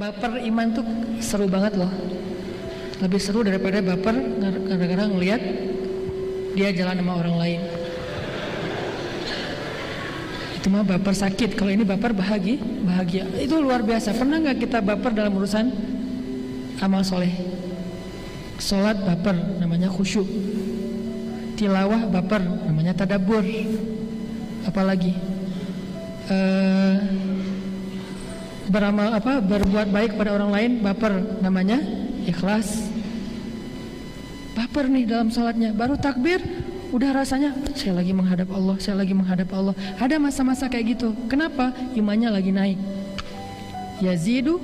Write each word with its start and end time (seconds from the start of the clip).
baper 0.00 0.40
iman 0.48 0.66
tuh 0.72 0.84
seru 1.20 1.44
banget 1.44 1.76
loh. 1.76 1.92
Lebih 3.04 3.20
seru 3.20 3.44
daripada 3.44 3.84
baper 3.84 4.16
gara-gara 4.40 5.04
ngelihat 5.12 5.42
dia 6.56 6.72
jalan 6.72 7.04
sama 7.04 7.12
orang 7.20 7.36
lain. 7.36 7.60
Itu 10.56 10.72
mah 10.72 10.88
baper 10.88 11.12
sakit. 11.12 11.52
Kalau 11.52 11.68
ini 11.68 11.84
baper 11.84 12.16
bahagia, 12.16 12.56
bahagia. 12.84 13.28
Itu 13.36 13.60
luar 13.60 13.84
biasa. 13.84 14.16
Pernah 14.16 14.40
nggak 14.40 14.56
kita 14.64 14.80
baper 14.80 15.12
dalam 15.12 15.36
urusan 15.36 15.68
amal 16.80 17.04
soleh? 17.04 17.32
Sholat 18.56 19.04
baper, 19.04 19.36
namanya 19.60 19.92
khusyuk. 19.92 20.28
Tilawah 21.60 22.08
baper, 22.08 22.40
namanya 22.40 22.96
tadabur. 22.96 23.44
Apalagi 24.64 25.16
uh, 26.28 26.96
beramal 28.70 29.10
apa 29.10 29.42
berbuat 29.42 29.90
baik 29.90 30.14
pada 30.14 30.38
orang 30.38 30.50
lain 30.54 30.70
baper 30.78 31.42
namanya 31.42 31.82
ikhlas. 32.24 32.86
Baper 34.54 34.86
nih 34.86 35.10
dalam 35.10 35.34
salatnya 35.34 35.74
baru 35.74 35.98
takbir 35.98 36.38
udah 36.94 37.10
rasanya 37.22 37.54
saya 37.74 37.98
lagi 37.98 38.14
menghadap 38.14 38.50
Allah 38.54 38.78
saya 38.78 39.02
lagi 39.02 39.10
menghadap 39.10 39.50
Allah. 39.50 39.74
Ada 39.98 40.22
masa-masa 40.22 40.70
kayak 40.70 40.96
gitu. 40.96 41.10
Kenapa? 41.26 41.74
Imannya 41.98 42.30
lagi 42.30 42.54
naik. 42.54 42.78
Yazidu 44.00 44.62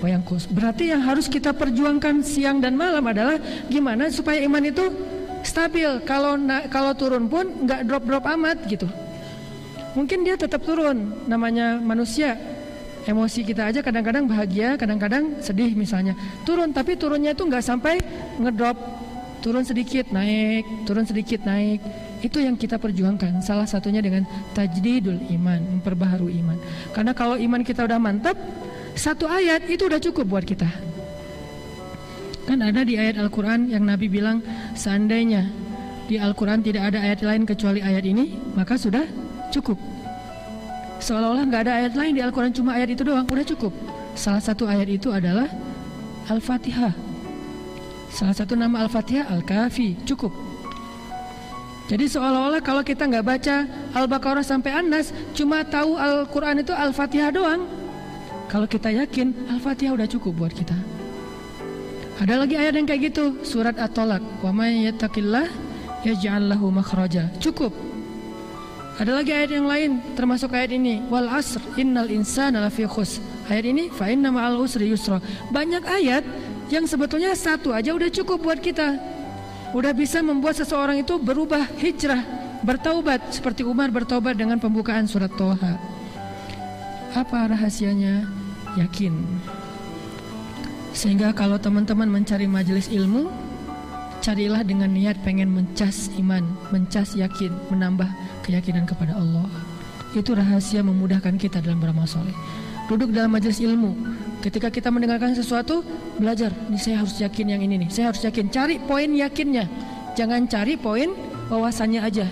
wayangkus 0.00 0.48
berarti 0.50 0.92
yang 0.92 1.04
harus 1.04 1.28
kita 1.28 1.54
perjuangkan 1.54 2.20
siang 2.24 2.58
dan 2.58 2.74
malam 2.76 3.04
adalah 3.04 3.36
gimana 3.68 4.08
supaya 4.08 4.40
iman 4.48 4.64
itu 4.64 4.84
stabil. 5.44 6.00
Kalau 6.08 6.40
kalau 6.72 6.92
turun 6.96 7.28
pun 7.28 7.68
nggak 7.68 7.84
drop 7.84 8.04
drop 8.08 8.24
amat 8.32 8.64
gitu. 8.64 8.88
Mungkin 9.96 10.24
dia 10.24 10.36
tetap 10.36 10.60
turun 10.64 11.24
namanya 11.24 11.80
manusia 11.80 12.55
emosi 13.06 13.46
kita 13.46 13.70
aja 13.70 13.80
kadang-kadang 13.80 14.26
bahagia, 14.26 14.74
kadang-kadang 14.74 15.38
sedih 15.38 15.72
misalnya. 15.78 16.18
Turun, 16.42 16.74
tapi 16.74 16.98
turunnya 16.98 17.32
itu 17.32 17.46
nggak 17.46 17.62
sampai 17.62 18.02
ngedrop, 18.42 18.74
turun 19.40 19.62
sedikit 19.62 20.10
naik, 20.10 20.66
turun 20.84 21.06
sedikit 21.06 21.46
naik. 21.46 21.78
Itu 22.20 22.42
yang 22.42 22.58
kita 22.58 22.82
perjuangkan. 22.82 23.38
Salah 23.46 23.70
satunya 23.70 24.02
dengan 24.02 24.26
tajdidul 24.58 25.30
iman, 25.38 25.78
memperbaharui 25.78 26.34
iman. 26.42 26.58
Karena 26.90 27.14
kalau 27.14 27.38
iman 27.38 27.62
kita 27.62 27.86
udah 27.86 28.02
mantap, 28.02 28.34
satu 28.98 29.30
ayat 29.30 29.70
itu 29.70 29.86
udah 29.86 30.02
cukup 30.02 30.26
buat 30.26 30.44
kita. 30.44 30.66
Kan 32.46 32.62
ada 32.62 32.82
di 32.82 32.98
ayat 32.98 33.22
Al-Quran 33.22 33.70
yang 33.70 33.86
Nabi 33.86 34.10
bilang, 34.10 34.42
seandainya 34.74 35.46
di 36.06 36.18
Al-Quran 36.18 36.62
tidak 36.62 36.94
ada 36.94 37.02
ayat 37.02 37.22
lain 37.22 37.42
kecuali 37.46 37.82
ayat 37.82 38.02
ini, 38.06 38.34
maka 38.54 38.78
sudah 38.78 39.02
cukup 39.50 39.95
seolah-olah 41.00 41.44
nggak 41.48 41.62
ada 41.68 41.72
ayat 41.84 41.92
lain 41.94 42.12
di 42.16 42.22
Al-Quran 42.24 42.52
cuma 42.52 42.76
ayat 42.76 42.92
itu 42.92 43.02
doang. 43.04 43.26
Udah 43.28 43.46
cukup. 43.46 43.72
Salah 44.16 44.40
satu 44.40 44.64
ayat 44.64 44.88
itu 44.88 45.12
adalah 45.12 45.48
Al-Fatihah. 46.26 46.94
Salah 48.10 48.32
satu 48.32 48.56
nama 48.56 48.84
Al-Fatihah 48.86 49.28
Al-Kafi 49.28 50.02
cukup. 50.08 50.32
Jadi 51.86 52.10
seolah-olah 52.10 52.58
kalau 52.66 52.82
kita 52.82 53.06
nggak 53.06 53.22
baca 53.22 53.56
Al-Baqarah 53.94 54.42
sampai 54.42 54.74
An-Nas 54.74 55.14
cuma 55.38 55.62
tahu 55.62 55.94
Al-Quran 55.94 56.64
itu 56.64 56.74
Al-Fatihah 56.74 57.30
doang. 57.30 57.62
Kalau 58.50 58.66
kita 58.66 58.90
yakin 58.90 59.52
Al-Fatihah 59.54 59.94
udah 59.94 60.08
cukup 60.10 60.34
buat 60.34 60.52
kita. 60.54 60.74
Ada 62.16 62.42
lagi 62.42 62.56
ayat 62.58 62.74
yang 62.80 62.88
kayak 62.88 63.12
gitu. 63.12 63.38
Surat 63.44 63.76
At-Tolak 63.78 64.24
wa 64.42 64.50
may 64.50 64.88
yattaqillah 64.88 65.46
yaj'al 66.02 66.56
makhraja. 66.58 67.30
Cukup 67.38 67.85
ada 68.96 69.12
lagi 69.12 69.28
ayat 69.28 69.52
yang 69.52 69.68
lain 69.68 70.00
termasuk 70.16 70.56
ayat 70.56 70.72
ini 70.72 71.04
wal 71.12 71.28
asr 71.28 71.60
innal 71.76 72.08
insana 72.08 72.64
lafi. 72.64 72.88
Ayat 73.46 73.64
ini 73.68 73.92
fa 73.92 74.08
inna 74.08 74.32
ma'al 74.32 74.56
usri 74.56 74.88
yusra. 74.88 75.20
Banyak 75.52 75.84
ayat 75.84 76.24
yang 76.72 76.88
sebetulnya 76.88 77.36
satu 77.36 77.76
aja 77.76 77.92
udah 77.92 78.08
cukup 78.08 78.40
buat 78.40 78.58
kita. 78.58 78.96
Udah 79.76 79.92
bisa 79.92 80.24
membuat 80.24 80.56
seseorang 80.56 81.04
itu 81.04 81.20
berubah 81.20 81.68
hijrah, 81.76 82.24
bertaubat 82.64 83.36
seperti 83.36 83.68
Umar 83.68 83.92
bertaubat 83.92 84.32
dengan 84.32 84.56
pembukaan 84.56 85.04
surat 85.04 85.28
Toha. 85.36 85.76
Apa 87.12 87.52
rahasianya? 87.52 88.24
Yakin. 88.80 89.12
Sehingga 90.96 91.36
kalau 91.36 91.60
teman-teman 91.60 92.08
mencari 92.08 92.48
majelis 92.48 92.88
ilmu, 92.88 93.28
carilah 94.24 94.64
dengan 94.64 94.88
niat 94.88 95.20
pengen 95.20 95.52
mencas 95.52 96.08
iman, 96.16 96.44
mencas 96.72 97.12
yakin, 97.12 97.52
menambah 97.68 98.08
keyakinan 98.46 98.86
kepada 98.86 99.18
Allah. 99.18 99.50
Itu 100.14 100.38
rahasia 100.38 100.86
memudahkan 100.86 101.34
kita 101.34 101.58
dalam 101.58 101.82
beramal 101.82 102.06
soleh. 102.06 102.32
Duduk 102.86 103.10
dalam 103.10 103.34
majelis 103.34 103.58
ilmu. 103.58 103.98
Ketika 104.38 104.70
kita 104.70 104.94
mendengarkan 104.94 105.34
sesuatu, 105.34 105.82
belajar. 106.22 106.54
Ini 106.70 106.78
saya 106.78 106.96
harus 107.02 107.18
yakin 107.18 107.58
yang 107.58 107.60
ini 107.66 107.82
nih. 107.82 107.90
Saya 107.90 108.14
harus 108.14 108.22
yakin. 108.22 108.46
Cari 108.46 108.78
poin 108.78 109.10
yakinnya. 109.10 109.66
Jangan 110.14 110.46
cari 110.46 110.78
poin 110.78 111.10
wawasannya 111.50 112.00
aja. 112.00 112.30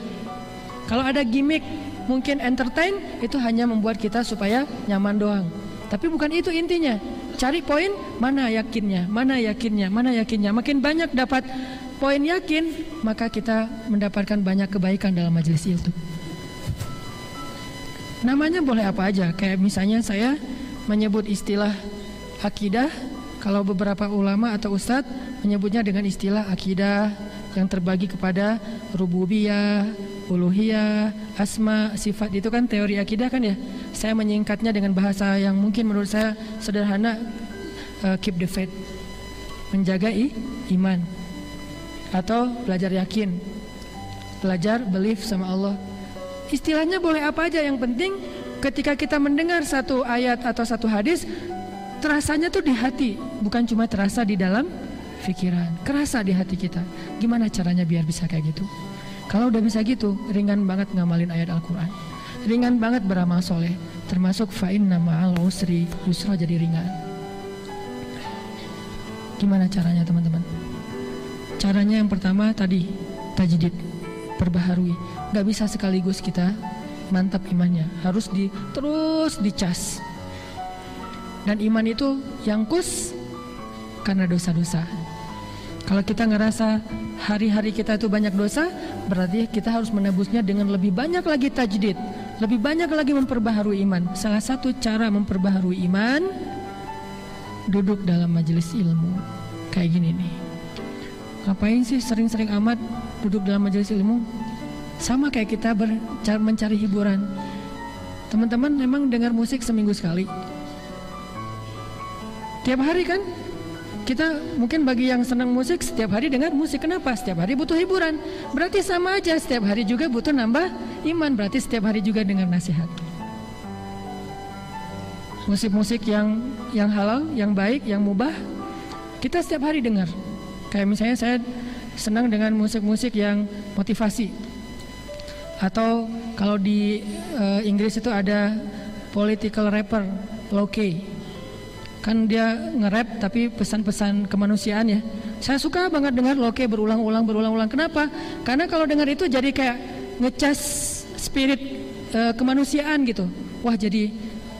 Kalau 0.86 1.02
ada 1.02 1.26
gimmick, 1.26 1.66
mungkin 2.06 2.38
entertain, 2.38 3.02
itu 3.18 3.34
hanya 3.42 3.66
membuat 3.66 3.98
kita 3.98 4.22
supaya 4.22 4.62
nyaman 4.86 5.18
doang. 5.18 5.46
Tapi 5.90 6.06
bukan 6.06 6.30
itu 6.30 6.54
intinya. 6.54 7.02
Cari 7.34 7.60
poin 7.66 7.90
mana 8.22 8.46
yakinnya, 8.46 9.10
mana 9.10 9.42
yakinnya, 9.42 9.90
mana 9.90 10.14
yakinnya. 10.14 10.54
Makin 10.54 10.78
banyak 10.78 11.10
dapat 11.18 11.42
poin 11.98 12.22
yakin, 12.22 12.83
maka 13.04 13.28
kita 13.28 13.68
mendapatkan 13.92 14.40
banyak 14.40 14.72
kebaikan 14.72 15.12
dalam 15.12 15.36
majelis 15.36 15.68
itu. 15.68 15.92
Namanya 18.24 18.64
boleh 18.64 18.88
apa 18.88 19.12
aja, 19.12 19.28
kayak 19.36 19.60
misalnya 19.60 20.00
saya 20.00 20.40
menyebut 20.88 21.28
istilah 21.28 21.76
akidah, 22.40 22.88
kalau 23.44 23.60
beberapa 23.60 24.08
ulama 24.08 24.56
atau 24.56 24.72
ustadz 24.72 25.04
menyebutnya 25.44 25.84
dengan 25.84 26.08
istilah 26.08 26.48
akidah 26.48 27.12
yang 27.52 27.68
terbagi 27.68 28.08
kepada 28.08 28.56
rububiyah, 28.96 29.84
uluhiyah, 30.32 31.12
asma, 31.36 31.92
sifat. 32.00 32.32
Itu 32.32 32.48
kan 32.48 32.64
teori 32.64 32.96
akidah 32.96 33.28
kan 33.28 33.44
ya. 33.44 33.52
Saya 33.92 34.16
menyingkatnya 34.16 34.72
dengan 34.72 34.96
bahasa 34.96 35.36
yang 35.36 35.60
mungkin 35.60 35.92
menurut 35.92 36.08
saya 36.08 36.32
sederhana, 36.64 37.20
uh, 38.00 38.16
keep 38.24 38.40
the 38.40 38.48
faith, 38.48 38.72
menjaga 39.76 40.08
i, 40.08 40.32
iman 40.72 41.23
atau 42.14 42.46
belajar 42.62 42.94
yakin, 42.94 43.34
belajar 44.38 44.78
belief 44.86 45.26
sama 45.26 45.50
Allah. 45.50 45.74
Istilahnya 46.54 47.02
boleh 47.02 47.26
apa 47.26 47.50
aja 47.50 47.58
yang 47.58 47.74
penting 47.74 48.14
ketika 48.62 48.94
kita 48.94 49.18
mendengar 49.18 49.66
satu 49.66 50.06
ayat 50.06 50.46
atau 50.46 50.62
satu 50.62 50.86
hadis 50.86 51.26
terasanya 51.98 52.54
tuh 52.54 52.62
di 52.62 52.70
hati, 52.70 53.18
bukan 53.42 53.66
cuma 53.66 53.90
terasa 53.90 54.22
di 54.22 54.38
dalam 54.38 54.70
pikiran, 55.26 55.82
kerasa 55.82 56.22
di 56.22 56.30
hati 56.30 56.54
kita. 56.54 56.84
Gimana 57.18 57.50
caranya 57.50 57.82
biar 57.82 58.06
bisa 58.06 58.30
kayak 58.30 58.54
gitu? 58.54 58.62
Kalau 59.26 59.50
udah 59.50 59.58
bisa 59.58 59.82
gitu, 59.82 60.14
ringan 60.30 60.62
banget 60.68 60.92
ngamalin 60.94 61.34
ayat 61.34 61.50
Al-Quran. 61.50 61.90
Ringan 62.44 62.76
banget 62.76 63.08
beramal 63.08 63.40
soleh, 63.40 63.72
termasuk 64.06 64.52
fa'in 64.52 64.84
nama 64.84 65.26
al 65.26 65.32
usri 65.40 65.88
yusra 66.04 66.36
jadi 66.36 66.60
ringan. 66.60 66.86
Gimana 69.40 69.64
caranya 69.66 70.04
teman-teman? 70.04 70.53
Caranya 71.64 71.96
yang 71.96 72.12
pertama 72.12 72.52
tadi 72.52 72.84
tajdid, 73.40 73.72
perbaharui. 74.36 74.92
Gak 75.32 75.48
bisa 75.48 75.64
sekaligus 75.64 76.20
kita 76.20 76.52
mantap 77.08 77.40
imannya, 77.48 77.88
harus 78.04 78.28
di 78.28 78.52
terus 78.76 79.40
dicas. 79.40 79.96
Dan 81.48 81.64
iman 81.64 81.88
itu 81.88 82.20
yang 82.44 82.68
kus 82.68 83.16
karena 84.04 84.28
dosa-dosa. 84.28 84.84
Kalau 85.88 86.04
kita 86.04 86.28
ngerasa 86.28 86.84
hari-hari 87.24 87.72
kita 87.72 87.96
itu 87.96 88.12
banyak 88.12 88.36
dosa, 88.36 88.68
berarti 89.08 89.48
kita 89.48 89.72
harus 89.72 89.88
menebusnya 89.88 90.44
dengan 90.44 90.68
lebih 90.68 90.92
banyak 90.92 91.24
lagi 91.24 91.48
tajdid, 91.48 91.96
lebih 92.44 92.60
banyak 92.60 92.92
lagi 92.92 93.16
memperbaharui 93.16 93.80
iman. 93.88 94.12
Salah 94.12 94.44
satu 94.44 94.68
cara 94.84 95.08
memperbaharui 95.08 95.80
iman 95.88 96.28
duduk 97.72 98.04
dalam 98.04 98.36
majelis 98.36 98.68
ilmu. 98.76 99.16
Kayak 99.72 99.96
gini 99.96 100.12
nih. 100.12 100.43
Ngapain 101.44 101.84
sih 101.84 102.00
sering-sering 102.00 102.48
amat 102.56 102.80
duduk 103.20 103.44
dalam 103.44 103.68
majelis 103.68 103.92
ilmu? 103.92 104.24
Sama 104.96 105.28
kayak 105.28 105.52
kita 105.52 105.76
ber, 105.76 105.92
mencari 106.40 106.80
hiburan. 106.80 107.20
Teman-teman 108.32 108.72
memang 108.72 109.12
dengar 109.12 109.36
musik 109.36 109.60
seminggu 109.60 109.92
sekali. 109.92 110.24
Tiap 112.64 112.80
hari 112.80 113.04
kan? 113.04 113.20
Kita 114.08 114.56
mungkin 114.56 114.88
bagi 114.88 115.12
yang 115.12 115.20
senang 115.24 115.52
musik 115.52 115.84
setiap 115.84 116.16
hari 116.16 116.32
dengar 116.32 116.52
musik. 116.52 116.80
Kenapa? 116.80 117.12
Setiap 117.12 117.44
hari 117.44 117.56
butuh 117.56 117.76
hiburan. 117.76 118.16
Berarti 118.56 118.80
sama 118.80 119.20
aja 119.20 119.36
setiap 119.36 119.68
hari 119.68 119.84
juga 119.84 120.08
butuh 120.08 120.32
nambah 120.32 120.72
iman. 121.12 121.30
Berarti 121.36 121.60
setiap 121.60 121.88
hari 121.92 122.00
juga 122.00 122.24
dengar 122.24 122.48
nasihat. 122.48 122.88
Musik-musik 125.44 126.08
yang 126.08 126.40
yang 126.72 126.88
halal, 126.88 127.28
yang 127.36 127.52
baik, 127.52 127.84
yang 127.84 128.00
mubah, 128.00 128.32
kita 129.20 129.44
setiap 129.44 129.68
hari 129.68 129.84
dengar. 129.84 130.08
Kayak 130.74 130.90
misalnya 130.90 131.14
saya 131.14 131.36
senang 131.94 132.26
dengan 132.26 132.50
musik-musik 132.58 133.14
yang 133.14 133.46
motivasi. 133.78 134.34
Atau 135.62 136.10
kalau 136.34 136.58
di 136.58 137.06
uh, 137.38 137.62
Inggris 137.62 137.94
itu 137.94 138.10
ada 138.10 138.58
political 139.14 139.70
rapper, 139.70 140.02
Loki. 140.50 141.14
kan 142.02 142.28
dia 142.28 142.52
nge-rap 142.52 143.22
tapi 143.22 143.48
pesan-pesan 143.48 144.26
kemanusiaan 144.26 144.92
ya. 144.92 145.00
Saya 145.40 145.56
suka 145.56 145.88
banget 145.88 146.12
dengar 146.12 146.36
loke 146.36 146.60
berulang-ulang 146.66 147.24
berulang-ulang. 147.24 147.70
Kenapa? 147.70 148.10
Karena 148.44 148.68
kalau 148.68 148.84
dengar 148.84 149.08
itu 149.08 149.24
jadi 149.24 149.48
kayak 149.54 149.76
ngecas 150.20 150.58
spirit 151.16 151.62
uh, 152.12 152.36
kemanusiaan 152.36 153.08
gitu. 153.08 153.24
Wah 153.64 153.78
jadi 153.78 154.12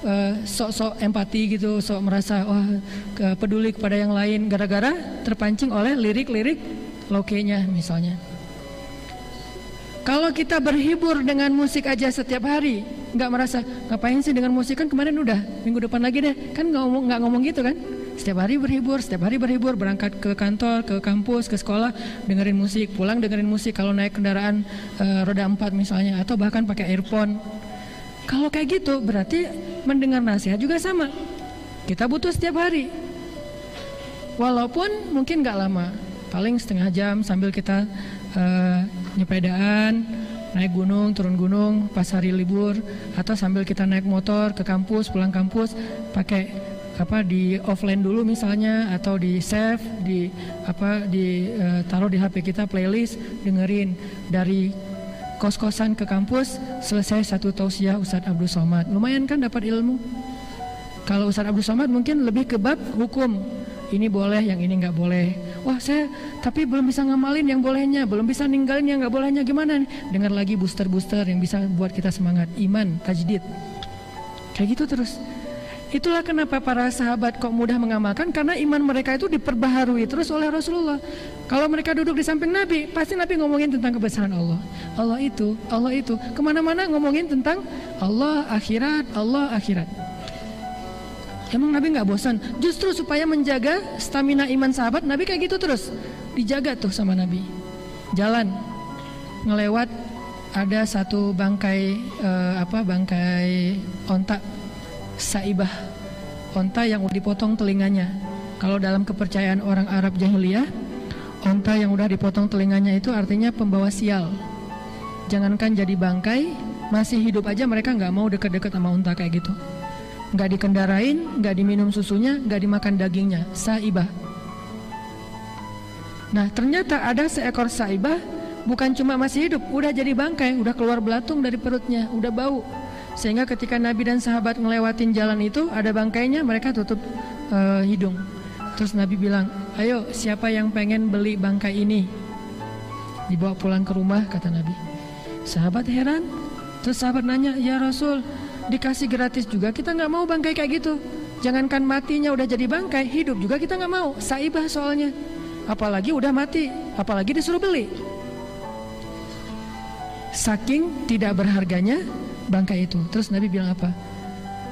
uh, 0.05 0.33
sok-sok 0.45 1.01
empati 1.01 1.57
gitu, 1.57 1.81
sok 1.81 2.01
merasa 2.05 2.45
wah 2.45 2.69
ke, 3.17 3.27
peduli 3.41 3.73
kepada 3.73 3.97
yang 3.97 4.13
lain. 4.13 4.47
Gara-gara 4.47 4.93
terpancing 5.25 5.73
oleh 5.73 5.97
lirik-lirik 5.97 6.61
lokenya 7.09 7.67
misalnya. 7.67 8.15
Kalau 10.05 10.29
kita 10.37 10.61
berhibur 10.61 11.25
dengan 11.25 11.49
musik 11.57 11.89
aja 11.89 12.13
setiap 12.13 12.45
hari, 12.45 12.85
nggak 13.17 13.31
merasa 13.33 13.65
ngapain 13.89 14.21
sih 14.21 14.37
dengan 14.37 14.53
musik? 14.53 14.77
Kan 14.77 14.93
kemarin 14.93 15.17
udah 15.17 15.65
minggu 15.65 15.89
depan 15.89 16.05
lagi 16.05 16.21
deh. 16.21 16.35
Kan 16.53 16.69
nggak 16.69 16.83
ngomong 16.85 17.05
ngomong 17.09 17.41
gitu 17.49 17.65
kan? 17.65 17.73
Setiap 18.15 18.47
hari 18.47 18.61
berhibur 18.61 19.03
setiap 19.03 19.27
hari 19.27 19.43
berhibur 19.43 19.75
berangkat 19.75 20.23
ke 20.23 20.39
kantor 20.39 20.87
ke 20.87 21.03
kampus 21.03 21.51
ke 21.51 21.57
sekolah 21.59 21.91
dengerin 22.29 22.55
musik. 22.55 22.95
Pulang 22.95 23.19
dengerin 23.19 23.49
musik 23.49 23.75
kalau 23.75 23.91
naik 23.91 24.15
kendaraan 24.15 24.63
e, 25.01 25.07
roda 25.27 25.49
empat 25.49 25.75
misalnya 25.75 26.23
atau 26.23 26.39
bahkan 26.39 26.63
pakai 26.63 26.95
earphone. 26.95 27.43
Kalau 28.29 28.53
kayak 28.53 28.81
gitu 28.81 29.03
berarti 29.03 29.51
mendengar 29.85 30.21
nasihat 30.21 30.61
juga 30.61 30.81
sama. 30.81 31.09
Kita 31.85 32.09
butuh 32.09 32.33
setiap 32.33 32.61
hari. 32.61 32.89
Walaupun 34.35 35.15
mungkin 35.15 35.47
nggak 35.47 35.57
lama 35.57 35.95
paling 36.35 36.59
setengah 36.59 36.91
jam 36.91 37.23
sambil 37.23 37.55
kita 37.55 37.87
e, 38.35 38.43
nyepedaan 39.15 40.03
naik 40.55 40.71
gunung, 40.75 41.11
turun 41.15 41.35
gunung 41.35 41.87
pas 41.91 42.07
hari 42.15 42.31
libur 42.31 42.79
atau 43.19 43.35
sambil 43.35 43.67
kita 43.67 43.87
naik 43.87 44.07
motor 44.07 44.55
ke 44.55 44.63
kampus, 44.63 45.11
pulang 45.11 45.35
kampus 45.35 45.75
pakai 46.15 46.51
apa 46.95 47.27
di 47.27 47.59
offline 47.67 47.99
dulu 47.99 48.23
misalnya 48.23 48.95
atau 48.95 49.19
di 49.19 49.43
save 49.43 49.83
di 50.07 50.31
apa 50.63 51.03
di 51.11 51.51
uh, 51.59 51.83
taruh 51.91 52.07
di 52.07 52.23
HP 52.23 52.55
kita 52.55 52.71
playlist 52.71 53.19
dengerin. 53.43 53.99
Dari 54.31 54.71
kos-kosan 55.43 55.99
ke 55.99 56.05
kampus 56.07 56.57
selesai 56.81 57.25
satu 57.25 57.51
tausiah 57.51 57.99
Ustadz 57.99 58.31
Abdul 58.31 58.51
Somad 58.51 58.89
lumayan 58.91 59.27
kan 59.29 59.43
dapat 59.43 59.67
ilmu 59.69 59.99
kalau 61.05 61.29
Ustadz 61.29 61.53
Abdul 61.53 61.67
Somad 61.67 61.89
mungkin 61.93 62.25
lebih 62.25 62.49
ke 62.49 62.57
bab 62.57 62.81
hukum 62.97 63.43
ini 63.93 64.11
boleh, 64.11 64.43
yang 64.43 64.59
ini 64.59 64.81
nggak 64.81 64.97
boleh. 64.97 65.39
Wah 65.63 65.79
saya 65.79 66.11
tapi 66.43 66.67
belum 66.67 66.89
bisa 66.89 67.07
ngamalin 67.07 67.47
yang 67.47 67.61
bolehnya, 67.63 68.09
belum 68.09 68.27
bisa 68.27 68.49
ninggalin 68.49 68.91
yang 68.91 68.99
nggak 69.05 69.13
bolehnya 69.13 69.47
gimana 69.47 69.79
nih? 69.85 69.89
Dengar 70.11 70.33
lagi 70.35 70.59
booster-booster 70.59 71.23
yang 71.29 71.39
bisa 71.39 71.63
buat 71.79 71.95
kita 71.95 72.09
semangat, 72.11 72.49
iman, 72.59 72.99
tajdid. 73.07 73.45
Kayak 74.57 74.69
gitu 74.75 74.85
terus. 74.91 75.21
Itulah 75.95 76.27
kenapa 76.27 76.59
para 76.59 76.91
sahabat 76.91 77.39
kok 77.39 77.55
mudah 77.55 77.79
mengamalkan 77.79 78.35
karena 78.35 78.59
iman 78.59 78.83
mereka 78.83 79.15
itu 79.15 79.31
diperbaharui 79.31 80.03
terus 80.11 80.27
oleh 80.35 80.51
Rasulullah. 80.51 80.99
Kalau 81.47 81.71
mereka 81.71 81.95
duduk 81.95 82.19
di 82.19 82.27
samping 82.27 82.51
Nabi, 82.51 82.91
pasti 82.91 83.15
Nabi 83.15 83.39
ngomongin 83.39 83.79
tentang 83.79 83.95
kebesaran 83.95 84.35
Allah. 84.35 84.59
Allah 84.99 85.23
itu, 85.23 85.55
Allah 85.71 85.95
itu. 85.95 86.19
Ke 86.35 86.41
mana-mana 86.43 86.91
ngomongin 86.91 87.31
tentang 87.31 87.63
Allah 88.03 88.43
akhirat, 88.51 89.07
Allah 89.15 89.55
akhirat. 89.55 89.87
Emang 91.55 91.71
Nabi 91.71 91.95
nggak 91.95 92.11
bosan? 92.11 92.43
Justru 92.59 92.91
supaya 92.91 93.23
menjaga 93.23 93.79
stamina 94.03 94.51
iman 94.51 94.75
sahabat, 94.75 95.07
Nabi 95.07 95.23
kayak 95.23 95.47
gitu 95.47 95.63
terus. 95.63 95.95
Dijaga 96.35 96.75
tuh 96.75 96.91
sama 96.91 97.15
Nabi. 97.15 97.39
Jalan, 98.19 98.51
ngelewat 99.47 99.87
ada 100.59 100.83
satu 100.83 101.31
bangkai 101.31 102.03
uh, 102.19 102.67
apa 102.67 102.83
bangkai 102.83 103.79
onta 104.11 104.43
saibah 105.19 105.71
onta 106.55 106.87
yang 106.87 107.03
udah 107.03 107.15
dipotong 107.15 107.59
telinganya 107.59 108.11
kalau 108.63 108.79
dalam 108.79 109.03
kepercayaan 109.03 109.63
orang 109.63 109.91
Arab 109.91 110.15
jahiliyah 110.19 110.67
onta 111.45 111.75
yang 111.77 111.91
udah 111.93 112.07
dipotong 112.07 112.47
telinganya 112.47 112.95
itu 112.95 113.11
artinya 113.11 113.51
pembawa 113.51 113.91
sial 113.91 114.31
jangankan 115.31 115.75
jadi 115.75 115.95
bangkai 115.99 116.55
masih 116.93 117.21
hidup 117.21 117.49
aja 117.51 117.67
mereka 117.67 117.93
nggak 117.93 118.13
mau 118.13 118.27
deket-deket 118.31 118.71
sama 118.71 118.93
onta 118.93 119.17
kayak 119.17 119.43
gitu 119.43 119.53
nggak 120.35 120.59
dikendarain, 120.59 121.39
nggak 121.39 121.55
diminum 121.55 121.95
susunya, 121.95 122.35
nggak 122.43 122.61
dimakan 122.67 122.99
dagingnya, 122.99 123.47
saibah. 123.55 124.11
Nah 126.35 126.51
ternyata 126.51 127.07
ada 127.07 127.31
seekor 127.31 127.71
saibah 127.71 128.19
bukan 128.67 128.91
cuma 128.99 129.15
masih 129.15 129.47
hidup, 129.47 129.63
udah 129.71 129.95
jadi 129.95 130.11
bangkai, 130.11 130.59
udah 130.59 130.75
keluar 130.75 130.99
belatung 130.99 131.39
dari 131.39 131.55
perutnya, 131.55 132.11
udah 132.11 132.35
bau. 132.35 132.67
Sehingga 133.15 133.47
ketika 133.47 133.79
Nabi 133.79 134.07
dan 134.07 134.19
sahabat 134.19 134.59
ngelewatin 134.59 135.15
jalan 135.15 135.39
itu 135.43 135.71
ada 135.71 135.95
bangkainya, 135.95 136.43
mereka 136.43 136.75
tutup 136.75 136.99
uh, 137.55 137.83
hidung. 137.87 138.19
Terus 138.75 138.93
Nabi 138.99 139.15
bilang, 139.15 139.47
ayo 139.79 140.11
siapa 140.11 140.51
yang 140.51 140.75
pengen 140.75 141.09
beli 141.09 141.39
bangkai 141.39 141.87
ini? 141.87 142.11
Dibawa 143.31 143.55
pulang 143.55 143.87
ke 143.87 143.95
rumah 143.95 144.27
kata 144.27 144.51
Nabi. 144.51 144.75
Sahabat 145.47 145.87
heran, 145.87 146.27
terus 146.83 146.99
sahabat 146.99 147.23
nanya, 147.23 147.55
ya 147.55 147.79
Rasul, 147.79 148.21
dikasih 148.69 149.09
gratis 149.09 149.45
juga 149.45 149.69
kita 149.71 149.93
nggak 149.93 150.11
mau 150.11 150.25
bangkai 150.25 150.57
kayak 150.57 150.81
gitu 150.81 150.97
jangankan 151.45 151.85
matinya 151.85 152.33
udah 152.33 152.49
jadi 152.49 152.65
bangkai 152.65 153.05
hidup 153.05 153.37
juga 153.37 153.61
kita 153.61 153.77
nggak 153.77 153.93
mau 153.93 154.17
saibah 154.17 154.65
soalnya 154.65 155.13
apalagi 155.69 156.17
udah 156.17 156.33
mati 156.33 156.73
apalagi 156.97 157.37
disuruh 157.37 157.61
beli 157.61 157.89
saking 160.35 161.07
tidak 161.07 161.39
berharganya 161.39 162.03
bangkai 162.51 162.85
itu 162.91 163.01
terus 163.09 163.31
Nabi 163.31 163.49
bilang 163.49 163.73
apa 163.73 163.95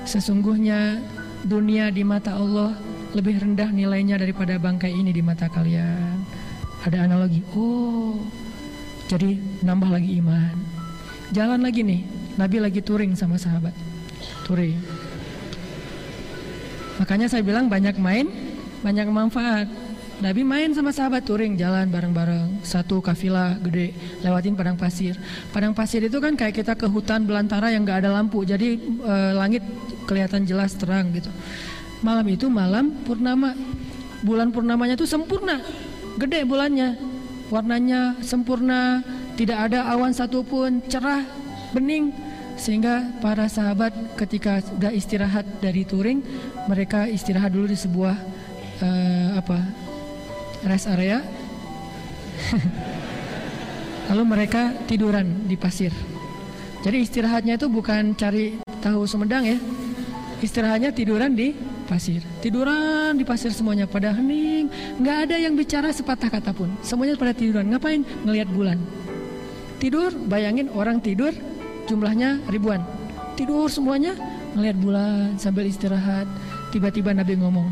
sesungguhnya 0.05 0.99
dunia 1.47 1.95
di 1.95 2.03
mata 2.03 2.35
Allah 2.35 2.75
lebih 3.15 3.39
rendah 3.39 3.71
nilainya 3.71 4.19
daripada 4.19 4.59
bangkai 4.59 4.91
ini 4.91 5.15
di 5.15 5.23
mata 5.23 5.47
kalian 5.47 6.19
ada 6.83 7.07
analogi 7.07 7.41
oh 7.55 8.19
jadi 9.07 9.39
nambah 9.63 9.89
lagi 9.89 10.19
iman 10.19 10.55
jalan 11.31 11.63
lagi 11.63 11.87
nih 11.87 12.03
Nabi 12.33 12.65
lagi 12.65 12.81
touring 12.81 13.13
sama 13.13 13.37
sahabat. 13.37 13.77
Touring. 14.49 14.81
Makanya 16.97 17.29
saya 17.29 17.45
bilang 17.45 17.69
banyak 17.69 17.97
main, 18.01 18.25
banyak 18.81 19.09
manfaat. 19.13 19.69
Nabi 20.21 20.45
main 20.45 20.71
sama 20.77 20.93
sahabat 20.93 21.25
touring 21.25 21.57
jalan 21.57 21.89
bareng-bareng. 21.89 22.61
Satu 22.67 23.01
kafilah 23.01 23.57
gede 23.65 23.97
lewatin 24.21 24.53
padang 24.53 24.77
pasir. 24.77 25.17
Padang 25.55 25.73
pasir 25.73 26.05
itu 26.05 26.21
kan 26.21 26.37
kayak 26.37 26.61
kita 26.61 26.77
ke 26.77 26.85
hutan 26.85 27.25
belantara 27.25 27.73
yang 27.73 27.89
gak 27.89 28.05
ada 28.05 28.13
lampu, 28.13 28.45
jadi 28.45 28.77
e, 28.83 29.15
langit 29.33 29.65
kelihatan 30.05 30.45
jelas 30.45 30.77
terang 30.77 31.09
gitu. 31.17 31.33
Malam 32.05 32.27
itu 32.29 32.51
malam 32.53 32.93
purnama, 33.07 33.57
bulan 34.21 34.53
purnamanya 34.53 34.99
itu 34.99 35.09
sempurna, 35.09 35.63
gede 36.21 36.45
bulannya, 36.45 36.99
warnanya 37.49 38.19
sempurna, 38.21 39.01
tidak 39.39 39.71
ada 39.71 39.89
awan 39.91 40.13
satupun, 40.13 40.85
cerah 40.93 41.25
bening. 41.73 42.13
Sehingga 42.53 43.17
para 43.19 43.49
sahabat 43.49 43.91
ketika 44.21 44.61
sudah 44.63 44.93
istirahat 44.93 45.43
dari 45.59 45.83
touring 45.83 46.23
mereka 46.71 47.09
istirahat 47.11 47.51
dulu 47.51 47.67
di 47.67 47.75
sebuah 47.75 48.15
uh, 48.85 49.29
apa 49.41 49.82
rest 50.67 50.87
area. 50.91 51.23
Lalu 54.11 54.23
mereka 54.29 54.75
tiduran 54.85 55.47
di 55.49 55.57
pasir. 55.57 55.95
Jadi 56.83 57.07
istirahatnya 57.07 57.55
itu 57.57 57.71
bukan 57.71 58.19
cari 58.19 58.59
tahu 58.83 59.07
Sumedang 59.07 59.47
ya. 59.47 59.59
Istirahatnya 60.43 60.91
tiduran 60.91 61.39
di 61.39 61.55
pasir. 61.87 62.19
Tiduran 62.43 63.15
di 63.15 63.23
pasir 63.23 63.55
semuanya 63.55 63.87
pada 63.87 64.11
hening. 64.11 64.67
Nggak 64.99 65.17
ada 65.31 65.37
yang 65.39 65.55
bicara 65.55 65.95
sepatah 65.95 66.27
kata 66.27 66.51
pun. 66.51 66.75
Semuanya 66.83 67.15
pada 67.15 67.31
tiduran. 67.31 67.71
Ngapain? 67.71 68.03
Ngelihat 68.27 68.51
bulan. 68.51 68.83
Tidur 69.79 70.11
bayangin 70.27 70.67
orang 70.75 70.99
tidur 70.99 71.31
jumlahnya 71.87 72.43
ribuan. 72.51 72.83
Tidur 73.39 73.71
semuanya 73.71 74.19
ngelihat 74.59 74.77
bulan 74.83 75.39
sambil 75.39 75.65
istirahat. 75.65 76.27
Tiba-tiba 76.75 77.15
Nabi 77.15 77.39
ngomong, 77.39 77.69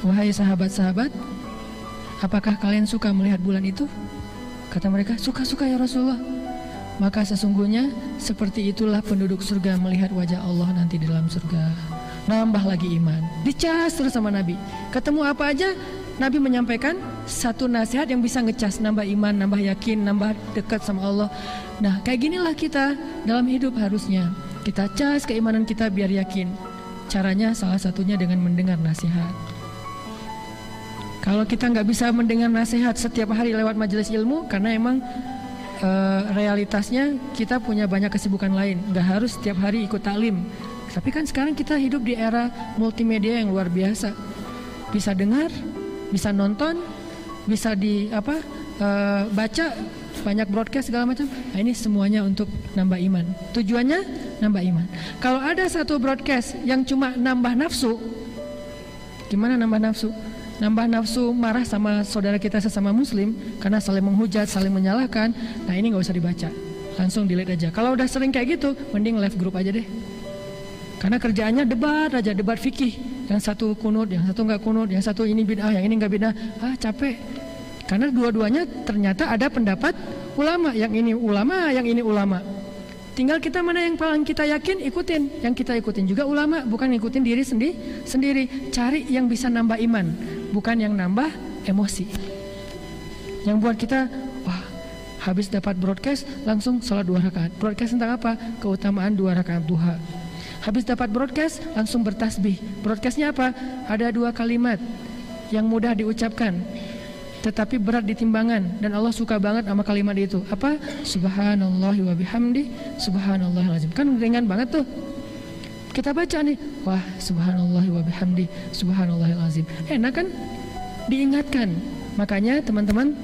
Wahai 0.00 0.32
sahabat-sahabat, 0.32 1.12
apakah 2.24 2.56
kalian 2.56 2.88
suka 2.88 3.12
melihat 3.12 3.36
bulan 3.36 3.60
itu? 3.68 3.84
Kata 4.72 4.88
mereka, 4.88 5.20
suka-suka 5.20 5.68
ya 5.68 5.76
Rasulullah. 5.76 6.16
Maka 6.96 7.24
sesungguhnya 7.24 7.92
seperti 8.16 8.72
itulah 8.72 9.04
penduduk 9.04 9.44
surga 9.44 9.76
melihat 9.80 10.08
wajah 10.12 10.40
Allah 10.40 10.72
nanti 10.72 10.96
di 11.00 11.04
dalam 11.04 11.28
surga. 11.28 11.72
Nambah 12.28 12.64
lagi 12.64 12.88
iman. 12.96 13.44
Dicas 13.44 13.96
terus 13.96 14.12
sama 14.16 14.28
Nabi. 14.32 14.56
Ketemu 14.92 15.20
apa 15.24 15.52
aja, 15.52 15.72
Nabi 16.20 16.36
menyampaikan 16.36 16.96
satu 17.24 17.68
nasihat 17.68 18.08
yang 18.08 18.20
bisa 18.20 18.44
ngecas, 18.44 18.80
nambah 18.80 19.04
iman, 19.04 19.36
nambah 19.36 19.60
yakin, 19.72 20.04
nambah 20.04 20.36
dekat 20.56 20.84
sama 20.84 21.04
Allah. 21.04 21.28
Nah, 21.80 22.00
kayak 22.04 22.20
ginilah 22.24 22.52
kita 22.56 22.96
dalam 23.24 23.48
hidup 23.48 23.76
harusnya. 23.76 24.32
Kita 24.64 24.88
cas 24.92 25.24
keimanan 25.24 25.64
kita 25.64 25.88
biar 25.88 26.08
yakin. 26.08 26.52
Caranya 27.08 27.56
salah 27.56 27.80
satunya 27.80 28.20
dengan 28.20 28.40
mendengar 28.44 28.76
nasihat. 28.76 29.59
Kalau 31.20 31.44
kita 31.44 31.68
nggak 31.68 31.84
bisa 31.84 32.08
mendengar 32.10 32.48
nasihat 32.48 32.96
setiap 32.96 33.36
hari 33.36 33.52
lewat 33.52 33.76
majelis 33.76 34.08
ilmu, 34.08 34.48
karena 34.48 34.72
emang 34.72 35.04
e, 35.78 35.90
realitasnya 36.32 37.12
kita 37.36 37.60
punya 37.60 37.84
banyak 37.84 38.08
kesibukan 38.08 38.48
lain. 38.56 38.80
Nggak 38.88 39.06
harus 39.06 39.36
setiap 39.36 39.60
hari 39.60 39.84
ikut 39.84 40.00
taklim. 40.00 40.48
Tapi 40.90 41.08
kan 41.12 41.28
sekarang 41.28 41.52
kita 41.52 41.76
hidup 41.76 42.02
di 42.02 42.16
era 42.16 42.48
multimedia 42.80 43.36
yang 43.36 43.52
luar 43.52 43.68
biasa. 43.68 44.16
Bisa 44.90 45.12
dengar, 45.12 45.52
bisa 46.08 46.32
nonton, 46.32 46.80
bisa 47.46 47.76
di 47.78 48.10
apa 48.10 48.40
uh, 48.80 49.22
baca 49.30 49.76
banyak 50.24 50.48
broadcast 50.50 50.90
segala 50.90 51.04
macam. 51.08 51.28
Nah, 51.28 51.58
ini 51.60 51.72
semuanya 51.76 52.24
untuk 52.26 52.48
nambah 52.74 52.98
iman. 53.12 53.24
Tujuannya 53.54 54.00
nambah 54.40 54.62
iman. 54.72 54.86
Kalau 55.22 55.40
ada 55.40 55.64
satu 55.68 55.96
broadcast 56.00 56.58
yang 56.66 56.82
cuma 56.82 57.14
nambah 57.14 57.54
nafsu, 57.56 57.96
gimana 59.30 59.54
nambah 59.56 59.80
nafsu? 59.80 60.10
Nambah 60.60 60.92
nafsu 60.92 61.32
marah 61.32 61.64
sama 61.64 62.04
saudara 62.04 62.36
kita 62.36 62.60
sesama 62.60 62.92
muslim 62.92 63.32
karena 63.64 63.80
saling 63.80 64.04
menghujat, 64.04 64.44
saling 64.44 64.68
menyalahkan. 64.68 65.32
Nah 65.64 65.72
ini 65.72 65.88
nggak 65.88 66.04
usah 66.04 66.12
dibaca, 66.12 66.52
langsung 67.00 67.24
delete 67.24 67.56
aja. 67.56 67.72
Kalau 67.72 67.96
udah 67.96 68.04
sering 68.04 68.28
kayak 68.28 68.60
gitu, 68.60 68.76
mending 68.92 69.16
left 69.16 69.40
group 69.40 69.56
aja 69.56 69.72
deh. 69.72 69.88
Karena 71.00 71.16
kerjaannya 71.16 71.64
debat 71.64 72.12
aja, 72.12 72.36
debat 72.36 72.60
fikih. 72.60 72.92
Yang 73.32 73.40
satu 73.48 73.72
kunut, 73.72 74.12
yang 74.12 74.20
satu 74.28 74.44
nggak 74.44 74.60
kunut, 74.60 74.92
yang 74.92 75.00
satu 75.00 75.24
ini 75.24 75.48
bid'ah, 75.48 75.72
yang 75.80 75.84
ini 75.88 75.96
nggak 75.96 76.12
bid'ah. 76.12 76.32
Ah 76.60 76.76
capek. 76.76 77.16
Karena 77.88 78.12
dua-duanya 78.12 78.68
ternyata 78.84 79.32
ada 79.32 79.48
pendapat 79.48 79.96
ulama. 80.36 80.76
Yang 80.76 80.92
ini 81.00 81.12
ulama, 81.16 81.72
yang 81.72 81.88
ini 81.88 82.04
ulama. 82.04 82.59
Tinggal 83.20 83.36
kita 83.36 83.60
mana 83.60 83.84
yang 83.84 84.00
paling 84.00 84.24
kita 84.24 84.48
yakin 84.48 84.80
ikutin. 84.80 85.44
Yang 85.44 85.60
kita 85.60 85.76
ikutin 85.76 86.08
juga 86.08 86.24
ulama, 86.24 86.64
bukan 86.64 86.88
ikutin 86.96 87.20
diri 87.20 87.44
sendiri. 87.44 87.76
Sendiri 88.08 88.72
cari 88.72 89.04
yang 89.12 89.28
bisa 89.28 89.52
nambah 89.52 89.76
iman, 89.76 90.08
bukan 90.56 90.80
yang 90.80 90.96
nambah 90.96 91.28
emosi. 91.68 92.08
Yang 93.44 93.56
buat 93.60 93.76
kita 93.76 94.08
wah 94.40 94.64
habis 95.20 95.52
dapat 95.52 95.76
broadcast 95.76 96.24
langsung 96.48 96.80
sholat 96.80 97.04
dua 97.04 97.20
rakaat. 97.20 97.52
Broadcast 97.60 97.92
tentang 97.92 98.16
apa? 98.16 98.40
Keutamaan 98.56 99.12
dua 99.12 99.36
rakaat 99.36 99.68
duha. 99.68 100.00
Habis 100.64 100.88
dapat 100.88 101.12
broadcast, 101.12 101.60
langsung 101.76 102.00
bertasbih. 102.00 102.56
Broadcastnya 102.80 103.36
apa? 103.36 103.52
Ada 103.84 104.16
dua 104.16 104.32
kalimat 104.32 104.80
yang 105.52 105.68
mudah 105.68 105.92
diucapkan, 105.92 106.56
tetapi 107.40 107.80
berat 107.80 108.04
di 108.04 108.12
timbangan 108.12 108.80
dan 108.84 108.92
Allah 108.92 109.12
suka 109.12 109.40
banget 109.40 109.64
sama 109.64 109.80
kalimat 109.80 110.12
itu. 110.16 110.44
Apa? 110.52 110.76
Subhanallah 111.02 111.96
wa 111.96 112.14
bihamdi, 112.14 112.68
subhanallahilazim. 113.00 113.90
Kan 113.96 114.20
ringan 114.20 114.44
banget 114.44 114.80
tuh. 114.80 114.84
Kita 115.90 116.14
baca 116.14 116.38
nih, 116.44 116.54
wah 116.86 117.02
subhanallah 117.18 117.82
wa 117.82 118.02
bihamdi, 118.04 118.46
subhanallahilazim. 118.70 119.64
Enak 119.88 120.12
kan? 120.12 120.26
Diingatkan. 121.08 121.74
Makanya 122.14 122.60
teman-teman 122.62 123.16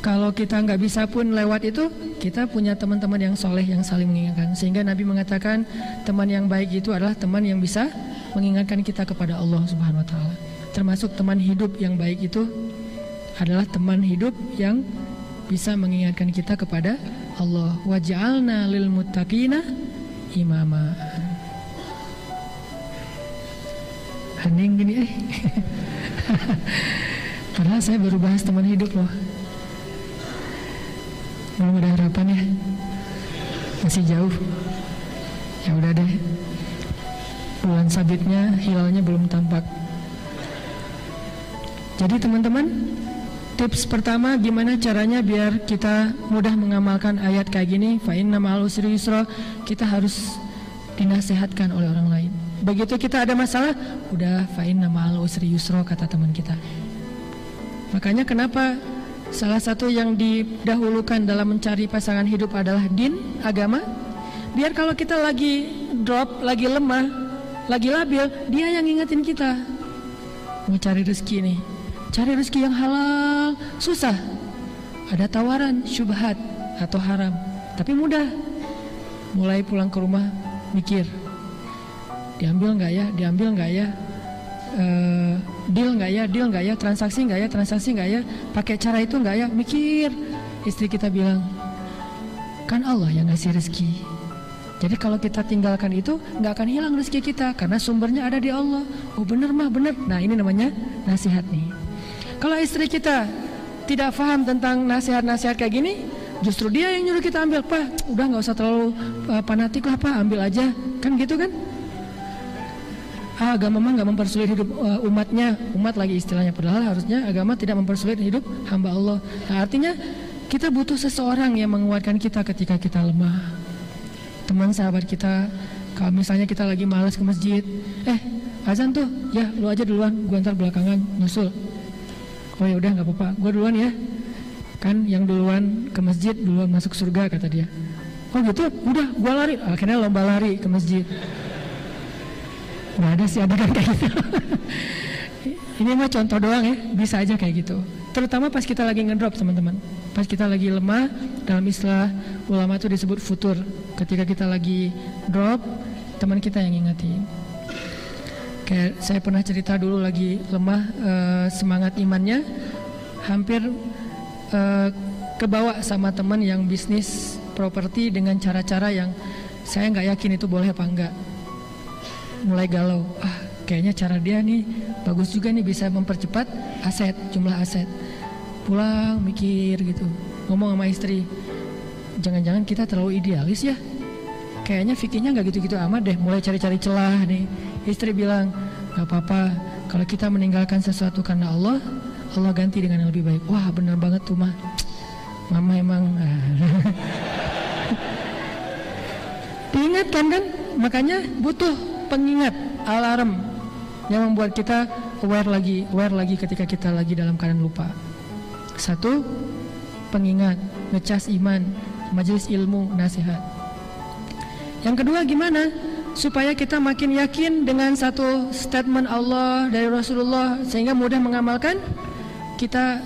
kalau 0.00 0.32
kita 0.32 0.56
nggak 0.64 0.80
bisa 0.80 1.04
pun 1.04 1.28
lewat 1.28 1.60
itu, 1.68 1.92
kita 2.16 2.48
punya 2.48 2.72
teman-teman 2.72 3.20
yang 3.20 3.34
soleh 3.36 3.66
yang 3.66 3.84
saling 3.84 4.08
mengingatkan. 4.08 4.56
Sehingga 4.56 4.80
Nabi 4.80 5.04
mengatakan 5.04 5.68
teman 6.08 6.24
yang 6.30 6.48
baik 6.48 6.72
itu 6.72 6.88
adalah 6.94 7.12
teman 7.12 7.44
yang 7.44 7.60
bisa 7.60 7.92
mengingatkan 8.32 8.80
kita 8.80 9.04
kepada 9.04 9.36
Allah 9.36 9.60
Subhanahu 9.68 10.00
Wa 10.00 10.08
Taala. 10.08 10.49
Termasuk 10.70 11.18
teman 11.18 11.38
hidup 11.42 11.76
yang 11.82 11.98
baik 11.98 12.30
itu 12.30 12.46
adalah 13.40 13.66
teman 13.66 14.04
hidup 14.04 14.34
yang 14.56 14.84
bisa 15.50 15.74
mengingatkan 15.74 16.30
kita 16.30 16.54
kepada 16.54 16.98
Allah. 17.38 17.74
Waj'alna 17.86 18.70
lil 18.70 18.86
muttaqina 18.86 19.64
imama. 20.38 20.94
Hening 24.40 24.72
gini 24.78 24.94
eh. 25.04 25.10
Padahal 27.58 27.80
saya 27.84 28.00
baru 28.00 28.16
bahas 28.16 28.40
teman 28.40 28.64
hidup 28.64 28.94
loh 28.96 29.10
belum 31.60 31.76
ada 31.76 31.92
harapan 31.92 32.26
ya 32.32 32.40
masih 33.84 34.00
jauh 34.08 34.32
ya 35.68 35.76
udah 35.76 35.92
deh 35.92 36.12
bulan 37.60 37.84
sabitnya 37.92 38.56
hilalnya 38.56 39.04
belum 39.04 39.28
tampak 39.28 39.60
jadi 42.00 42.16
teman-teman 42.16 42.96
tips 43.60 43.84
pertama 43.84 44.32
gimana 44.40 44.80
caranya 44.80 45.20
biar 45.20 45.68
kita 45.68 46.16
mudah 46.32 46.56
mengamalkan 46.56 47.20
ayat 47.20 47.52
kayak 47.52 47.76
gini? 47.76 48.00
Fa 48.00 48.16
inna 48.16 48.40
ma'al 48.40 48.64
usri 48.64 48.88
yusra. 48.88 49.28
Kita 49.68 49.84
harus 49.84 50.40
dinasehatkan 50.96 51.68
oleh 51.68 51.92
orang 51.92 52.08
lain. 52.08 52.30
Begitu 52.64 52.96
kita 52.96 53.28
ada 53.28 53.36
masalah 53.36 53.76
udah 54.16 54.48
fa 54.56 54.64
inna 54.64 54.88
ma'al 54.88 55.20
usri 55.20 55.52
yusra 55.52 55.84
kata 55.84 56.08
teman 56.08 56.32
kita. 56.32 56.56
Makanya 57.92 58.24
kenapa 58.24 58.80
Salah 59.30 59.62
satu 59.62 59.86
yang 59.86 60.18
didahulukan 60.18 61.22
dalam 61.22 61.54
mencari 61.54 61.86
pasangan 61.86 62.26
hidup 62.26 62.50
adalah 62.50 62.82
din, 62.90 63.38
agama. 63.46 63.78
Biar 64.58 64.74
kalau 64.74 64.90
kita 64.90 65.14
lagi 65.14 65.70
drop, 66.02 66.42
lagi 66.42 66.66
lemah, 66.66 67.06
lagi 67.70 67.94
labil, 67.94 68.26
dia 68.50 68.66
yang 68.74 68.82
ngingetin 68.82 69.22
kita. 69.22 69.54
Mau 70.66 70.82
cari 70.82 71.06
rezeki 71.06 71.46
nih, 71.46 71.58
cari 72.10 72.34
rezeki 72.34 72.66
yang 72.66 72.74
halal, 72.74 73.54
susah. 73.78 74.14
Ada 75.10 75.26
tawaran, 75.26 75.82
syubhat 75.86 76.38
atau 76.78 76.98
haram, 77.02 77.34
tapi 77.74 77.94
mudah. 77.94 78.26
Mulai 79.30 79.62
pulang 79.62 79.86
ke 79.86 79.98
rumah, 80.02 80.26
mikir, 80.74 81.06
diambil 82.42 82.74
nggak 82.74 82.92
ya, 82.94 83.06
diambil 83.14 83.54
nggak 83.54 83.70
ya, 83.70 83.86
uh, 84.74 85.38
deal 85.70 85.94
nggak 85.94 86.10
ya, 86.10 86.22
deal 86.26 86.50
nggak 86.50 86.64
ya, 86.66 86.74
transaksi 86.74 87.30
nggak 87.30 87.46
ya, 87.46 87.46
transaksi 87.46 87.94
nggak 87.94 88.08
ya, 88.10 88.20
pakai 88.50 88.74
cara 88.74 88.98
itu 88.98 89.14
nggak 89.14 89.36
ya, 89.38 89.46
mikir. 89.46 90.10
Istri 90.66 90.90
kita 90.90 91.14
bilang, 91.14 91.46
kan 92.66 92.82
Allah 92.82 93.10
yang 93.14 93.30
ngasih 93.30 93.54
rezeki. 93.54 94.02
Jadi 94.80 94.96
kalau 94.96 95.20
kita 95.20 95.44
tinggalkan 95.44 95.92
itu 95.92 96.16
nggak 96.40 96.52
akan 96.56 96.68
hilang 96.72 96.94
rezeki 96.96 97.20
kita 97.30 97.52
karena 97.54 97.76
sumbernya 97.76 98.26
ada 98.26 98.40
di 98.40 98.48
Allah. 98.48 98.82
Oh 99.14 99.22
bener 99.28 99.52
mah 99.52 99.68
bener. 99.68 99.92
Nah 99.94 100.18
ini 100.18 100.34
namanya 100.34 100.72
nasihat 101.04 101.44
nih. 101.52 101.79
Kalau 102.40 102.56
istri 102.56 102.88
kita 102.88 103.28
tidak 103.84 104.16
paham 104.16 104.48
tentang 104.48 104.80
nasihat-nasihat 104.88 105.60
kayak 105.60 105.72
gini, 105.76 105.92
justru 106.40 106.72
dia 106.72 106.88
yang 106.96 107.12
nyuruh 107.12 107.20
kita 107.20 107.44
ambil. 107.44 107.60
Pak, 107.60 108.08
udah 108.08 108.24
nggak 108.32 108.40
usah 108.40 108.56
terlalu 108.56 108.96
uh, 109.28 109.44
fanatik 109.44 109.84
lah 109.84 110.00
Pak, 110.00 110.14
ambil 110.24 110.40
aja. 110.48 110.72
Kan 111.04 111.20
gitu 111.20 111.36
kan? 111.36 111.52
ah, 113.40 113.56
agama 113.56 113.80
memang 113.80 113.96
nggak 113.96 114.08
mempersulit 114.12 114.48
hidup 114.52 114.68
uh, 114.76 115.00
umatnya. 115.04 115.56
Umat 115.72 115.96
lagi 115.96 116.16
istilahnya. 116.16 116.52
Padahal 116.52 116.92
harusnya 116.92 117.24
agama 117.24 117.56
tidak 117.56 117.80
mempersulit 117.80 118.20
hidup 118.20 118.44
hamba 118.68 118.92
Allah. 118.92 119.18
Nah, 119.48 119.56
artinya 119.64 119.92
kita 120.52 120.68
butuh 120.68 121.00
seseorang 121.00 121.56
yang 121.56 121.72
menguatkan 121.72 122.20
kita 122.20 122.44
ketika 122.44 122.76
kita 122.76 123.00
lemah. 123.00 123.36
Teman 124.44 124.72
sahabat 124.76 125.08
kita 125.08 125.48
kalau 125.96 126.12
misalnya 126.12 126.44
kita 126.44 126.64
lagi 126.64 126.84
malas 126.88 127.14
ke 127.16 127.22
masjid 127.22 127.62
eh 128.08 128.20
azan 128.64 128.92
tuh 128.92 129.08
ya 129.32 129.48
lu 129.56 129.68
aja 129.68 129.84
duluan. 129.84 130.12
Gua 130.28 130.40
ntar 130.40 130.52
belakangan 130.56 131.00
nyusul 131.20 131.69
oh 132.60 132.66
ya 132.68 132.76
udah 132.76 132.90
nggak 133.00 133.06
apa-apa. 133.08 133.28
Gua 133.40 133.50
duluan 133.50 133.74
ya. 133.74 133.90
Kan 134.80 135.04
yang 135.08 135.24
duluan 135.24 135.92
ke 135.92 136.00
masjid 136.04 136.36
duluan 136.36 136.68
masuk 136.68 136.92
surga 136.92 137.32
kata 137.32 137.48
dia. 137.48 137.66
Oh 138.36 138.40
gitu? 138.44 138.68
Udah 138.84 139.06
gua 139.16 139.32
lari. 139.44 139.56
Akhirnya 139.56 139.96
lomba 139.96 140.22
lari 140.22 140.60
ke 140.60 140.68
masjid. 140.68 141.04
Nggak 143.00 143.12
ada 143.16 143.24
sih 143.24 143.40
adegan 143.40 143.70
kayak 143.72 143.88
gitu. 143.96 144.06
Ini 145.80 145.96
mah 145.96 146.12
contoh 146.12 146.36
doang 146.36 146.64
ya. 146.64 146.76
Bisa 146.92 147.24
aja 147.24 147.34
kayak 147.40 147.64
gitu. 147.64 147.80
Terutama 148.12 148.52
pas 148.52 148.64
kita 148.68 148.84
lagi 148.84 149.00
ngedrop 149.00 149.32
teman-teman. 149.32 149.80
Pas 150.12 150.28
kita 150.28 150.44
lagi 150.44 150.68
lemah 150.68 151.08
dalam 151.48 151.64
istilah 151.64 152.12
ulama 152.52 152.76
itu 152.76 152.92
disebut 152.92 153.16
futur. 153.16 153.56
Ketika 153.96 154.28
kita 154.28 154.44
lagi 154.44 154.92
drop 155.32 155.64
teman 156.20 156.36
kita 156.36 156.60
yang 156.60 156.84
ingetin 156.84 157.24
kayak 158.70 159.02
saya 159.02 159.18
pernah 159.18 159.42
cerita 159.42 159.74
dulu 159.74 159.98
lagi 159.98 160.38
lemah 160.46 160.82
uh, 161.02 161.46
semangat 161.50 161.98
imannya 161.98 162.46
hampir 163.26 163.66
uh, 164.54 164.88
kebawa 165.42 165.82
sama 165.82 166.14
teman 166.14 166.38
yang 166.38 166.70
bisnis 166.70 167.34
properti 167.58 168.14
dengan 168.14 168.38
cara-cara 168.38 168.94
yang 168.94 169.10
saya 169.66 169.90
nggak 169.90 170.14
yakin 170.14 170.38
itu 170.38 170.46
boleh 170.46 170.70
apa 170.70 170.86
enggak 170.86 171.10
mulai 172.46 172.70
galau 172.70 173.02
ah 173.18 173.36
kayaknya 173.66 173.90
cara 173.90 174.22
dia 174.22 174.38
nih 174.38 174.62
bagus 175.02 175.34
juga 175.34 175.50
nih 175.50 175.66
bisa 175.66 175.90
mempercepat 175.90 176.46
aset 176.86 177.18
jumlah 177.34 177.58
aset. 177.58 177.90
Pulang 178.70 179.18
mikir 179.18 179.82
gitu 179.82 180.06
ngomong 180.46 180.78
sama 180.78 180.86
istri 180.86 181.26
jangan-jangan 182.22 182.62
kita 182.62 182.86
terlalu 182.86 183.18
idealis 183.18 183.66
ya? 183.66 183.74
Kayaknya 184.62 184.94
fikirnya 184.94 185.30
nggak 185.34 185.50
gitu-gitu 185.50 185.74
amat 185.74 186.06
deh 186.06 186.16
mulai 186.22 186.38
cari-cari 186.38 186.78
celah 186.78 187.26
nih 187.26 187.69
istri 187.88 188.12
bilang 188.12 188.52
nggak 188.96 189.06
apa-apa 189.06 189.40
kalau 189.88 190.04
kita 190.04 190.28
meninggalkan 190.28 190.82
sesuatu 190.82 191.24
karena 191.24 191.50
Allah 191.50 191.80
Allah 192.36 192.54
ganti 192.54 192.78
dengan 192.78 193.02
yang 193.02 193.10
lebih 193.10 193.26
baik. 193.26 193.42
Wah 193.50 193.70
bener 193.74 193.98
banget 193.98 194.22
tuh 194.22 194.38
mah. 194.38 194.54
Mama 195.50 195.74
emang 195.74 196.14
diingatkan 199.74 200.24
kan? 200.30 200.44
Makanya 200.78 201.26
butuh 201.42 201.74
pengingat 202.06 202.54
alarm 202.86 203.34
yang 204.06 204.30
membuat 204.30 204.54
kita 204.54 204.86
aware 205.26 205.50
lagi 205.50 205.86
aware 205.90 206.14
lagi 206.14 206.38
ketika 206.38 206.62
kita 206.66 206.94
lagi 206.94 207.18
dalam 207.18 207.34
keadaan 207.34 207.62
lupa. 207.66 207.90
Satu 208.78 209.26
pengingat 210.14 210.54
ngecas 210.94 211.26
iman 211.34 211.66
majelis 212.14 212.46
ilmu 212.46 212.94
nasihat. 212.94 213.42
Yang 214.86 215.04
kedua 215.04 215.26
gimana 215.26 215.89
supaya 216.14 216.52
kita 216.52 216.76
makin 216.82 217.16
yakin 217.16 217.64
dengan 217.64 217.94
satu 217.94 218.50
statement 218.50 219.06
Allah 219.06 219.70
dari 219.70 219.86
Rasulullah 219.86 220.60
sehingga 220.66 220.94
mudah 220.94 221.18
mengamalkan 221.22 221.78
kita 222.60 223.00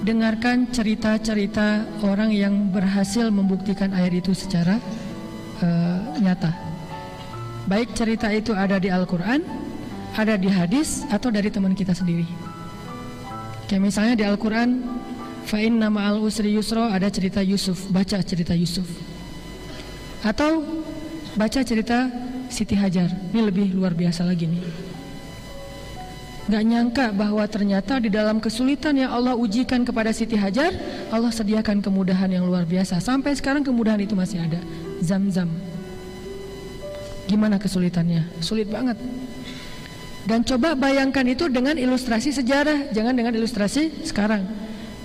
dengarkan 0.00 0.68
cerita-cerita 0.72 1.84
orang 2.00 2.32
yang 2.32 2.72
berhasil 2.72 3.28
membuktikan 3.28 3.92
ayat 3.92 4.24
itu 4.24 4.32
secara 4.32 4.80
uh, 5.60 6.16
nyata. 6.18 6.50
Baik 7.68 7.92
cerita 7.92 8.32
itu 8.32 8.56
ada 8.56 8.80
di 8.80 8.88
Al-Qur'an, 8.88 9.44
ada 10.16 10.34
di 10.40 10.48
hadis 10.48 11.04
atau 11.12 11.28
dari 11.28 11.52
teman 11.52 11.76
kita 11.76 11.92
sendiri. 11.92 12.24
Kayak 13.68 13.82
misalnya 13.84 14.14
di 14.16 14.24
Al-Qur'an 14.26 15.00
Fa'in 15.50 15.82
nama 15.82 16.12
al 16.12 16.22
usri 16.22 16.54
yusro 16.54 16.84
ada 16.84 17.08
cerita 17.08 17.40
Yusuf, 17.42 17.88
baca 17.90 18.20
cerita 18.22 18.54
Yusuf. 18.54 18.86
Atau 20.22 20.62
baca 21.34 21.60
cerita 21.64 22.06
Siti 22.50 22.74
Hajar. 22.74 23.08
Ini 23.30 23.40
lebih 23.46 23.72
luar 23.72 23.94
biasa 23.94 24.26
lagi 24.26 24.50
nih. 24.50 24.62
Gak 26.50 26.64
nyangka 26.66 27.06
bahwa 27.14 27.46
ternyata 27.46 28.02
di 28.02 28.10
dalam 28.10 28.42
kesulitan 28.42 28.98
yang 28.98 29.14
Allah 29.14 29.38
ujikan 29.38 29.86
kepada 29.86 30.10
Siti 30.10 30.34
Hajar, 30.34 30.74
Allah 31.14 31.30
sediakan 31.30 31.78
kemudahan 31.78 32.26
yang 32.26 32.42
luar 32.42 32.66
biasa. 32.66 32.98
Sampai 32.98 33.38
sekarang 33.38 33.62
kemudahan 33.62 34.02
itu 34.02 34.18
masih 34.18 34.42
ada. 34.42 34.58
Zam-zam. 34.98 35.46
Gimana 37.30 37.62
kesulitannya? 37.62 38.26
Sulit 38.42 38.66
banget. 38.66 38.98
Dan 40.26 40.42
coba 40.42 40.74
bayangkan 40.74 41.22
itu 41.30 41.46
dengan 41.46 41.78
ilustrasi 41.78 42.34
sejarah, 42.34 42.90
jangan 42.90 43.14
dengan 43.14 43.30
ilustrasi 43.38 44.02
sekarang. 44.02 44.42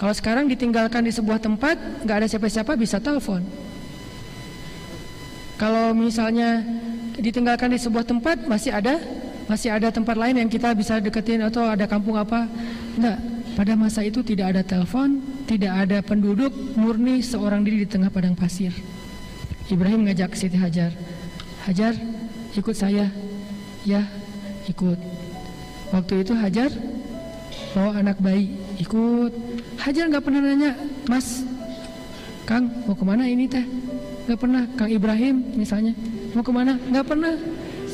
Kalau 0.01 0.13
sekarang 0.17 0.49
ditinggalkan 0.49 1.05
di 1.05 1.13
sebuah 1.13 1.39
tempat, 1.39 1.77
nggak 2.03 2.17
ada 2.25 2.27
siapa-siapa 2.27 2.73
bisa 2.73 2.97
telepon. 2.97 3.45
Kalau 5.55 5.95
misalnya 5.95 6.65
ditinggalkan 7.19 7.71
di 7.71 7.79
sebuah 7.79 8.05
tempat, 8.07 8.47
masih 8.47 8.71
ada 8.75 8.99
masih 9.45 9.69
ada 9.69 9.93
tempat 9.93 10.17
lain 10.17 10.41
yang 10.41 10.49
kita 10.49 10.73
bisa 10.73 10.97
deketin 10.97 11.45
atau 11.45 11.69
ada 11.69 11.85
kampung 11.85 12.17
apa? 12.17 12.49
Enggak. 12.97 13.19
Pada 13.55 13.71
masa 13.79 14.03
itu 14.03 14.19
tidak 14.19 14.51
ada 14.51 14.61
telepon, 14.67 15.23
tidak 15.47 15.71
ada 15.71 16.03
penduduk, 16.03 16.51
murni 16.75 17.23
seorang 17.23 17.63
diri 17.63 17.87
di 17.87 17.87
tengah 17.87 18.11
padang 18.11 18.35
pasir. 18.35 18.75
Ibrahim 19.71 20.11
ngajak 20.11 20.35
Siti 20.35 20.59
Hajar, 20.59 20.91
Hajar 21.63 21.95
ikut 22.51 22.75
saya, 22.75 23.07
ya 23.87 24.03
ikut. 24.67 24.99
Waktu 25.95 26.27
itu 26.27 26.35
Hajar 26.35 26.67
bawa 27.71 27.95
anak 27.95 28.19
bayi, 28.19 28.59
ikut. 28.75 29.31
Hajar 29.79 30.11
nggak 30.11 30.23
pernah 30.27 30.41
nanya, 30.43 30.75
Mas, 31.07 31.47
Kang 32.45 32.69
mau 32.85 32.93
ke 32.93 33.01
mana 33.07 33.25
ini 33.25 33.49
teh? 33.49 33.65
Nggak 34.29 34.39
pernah. 34.39 34.63
Kang 34.77 34.91
Ibrahim 34.91 35.41
misalnya 35.57 35.97
mau 36.35 36.43
ke 36.43 36.51
mana? 36.51 36.75
Nggak 36.75 37.05
pernah. 37.07 37.33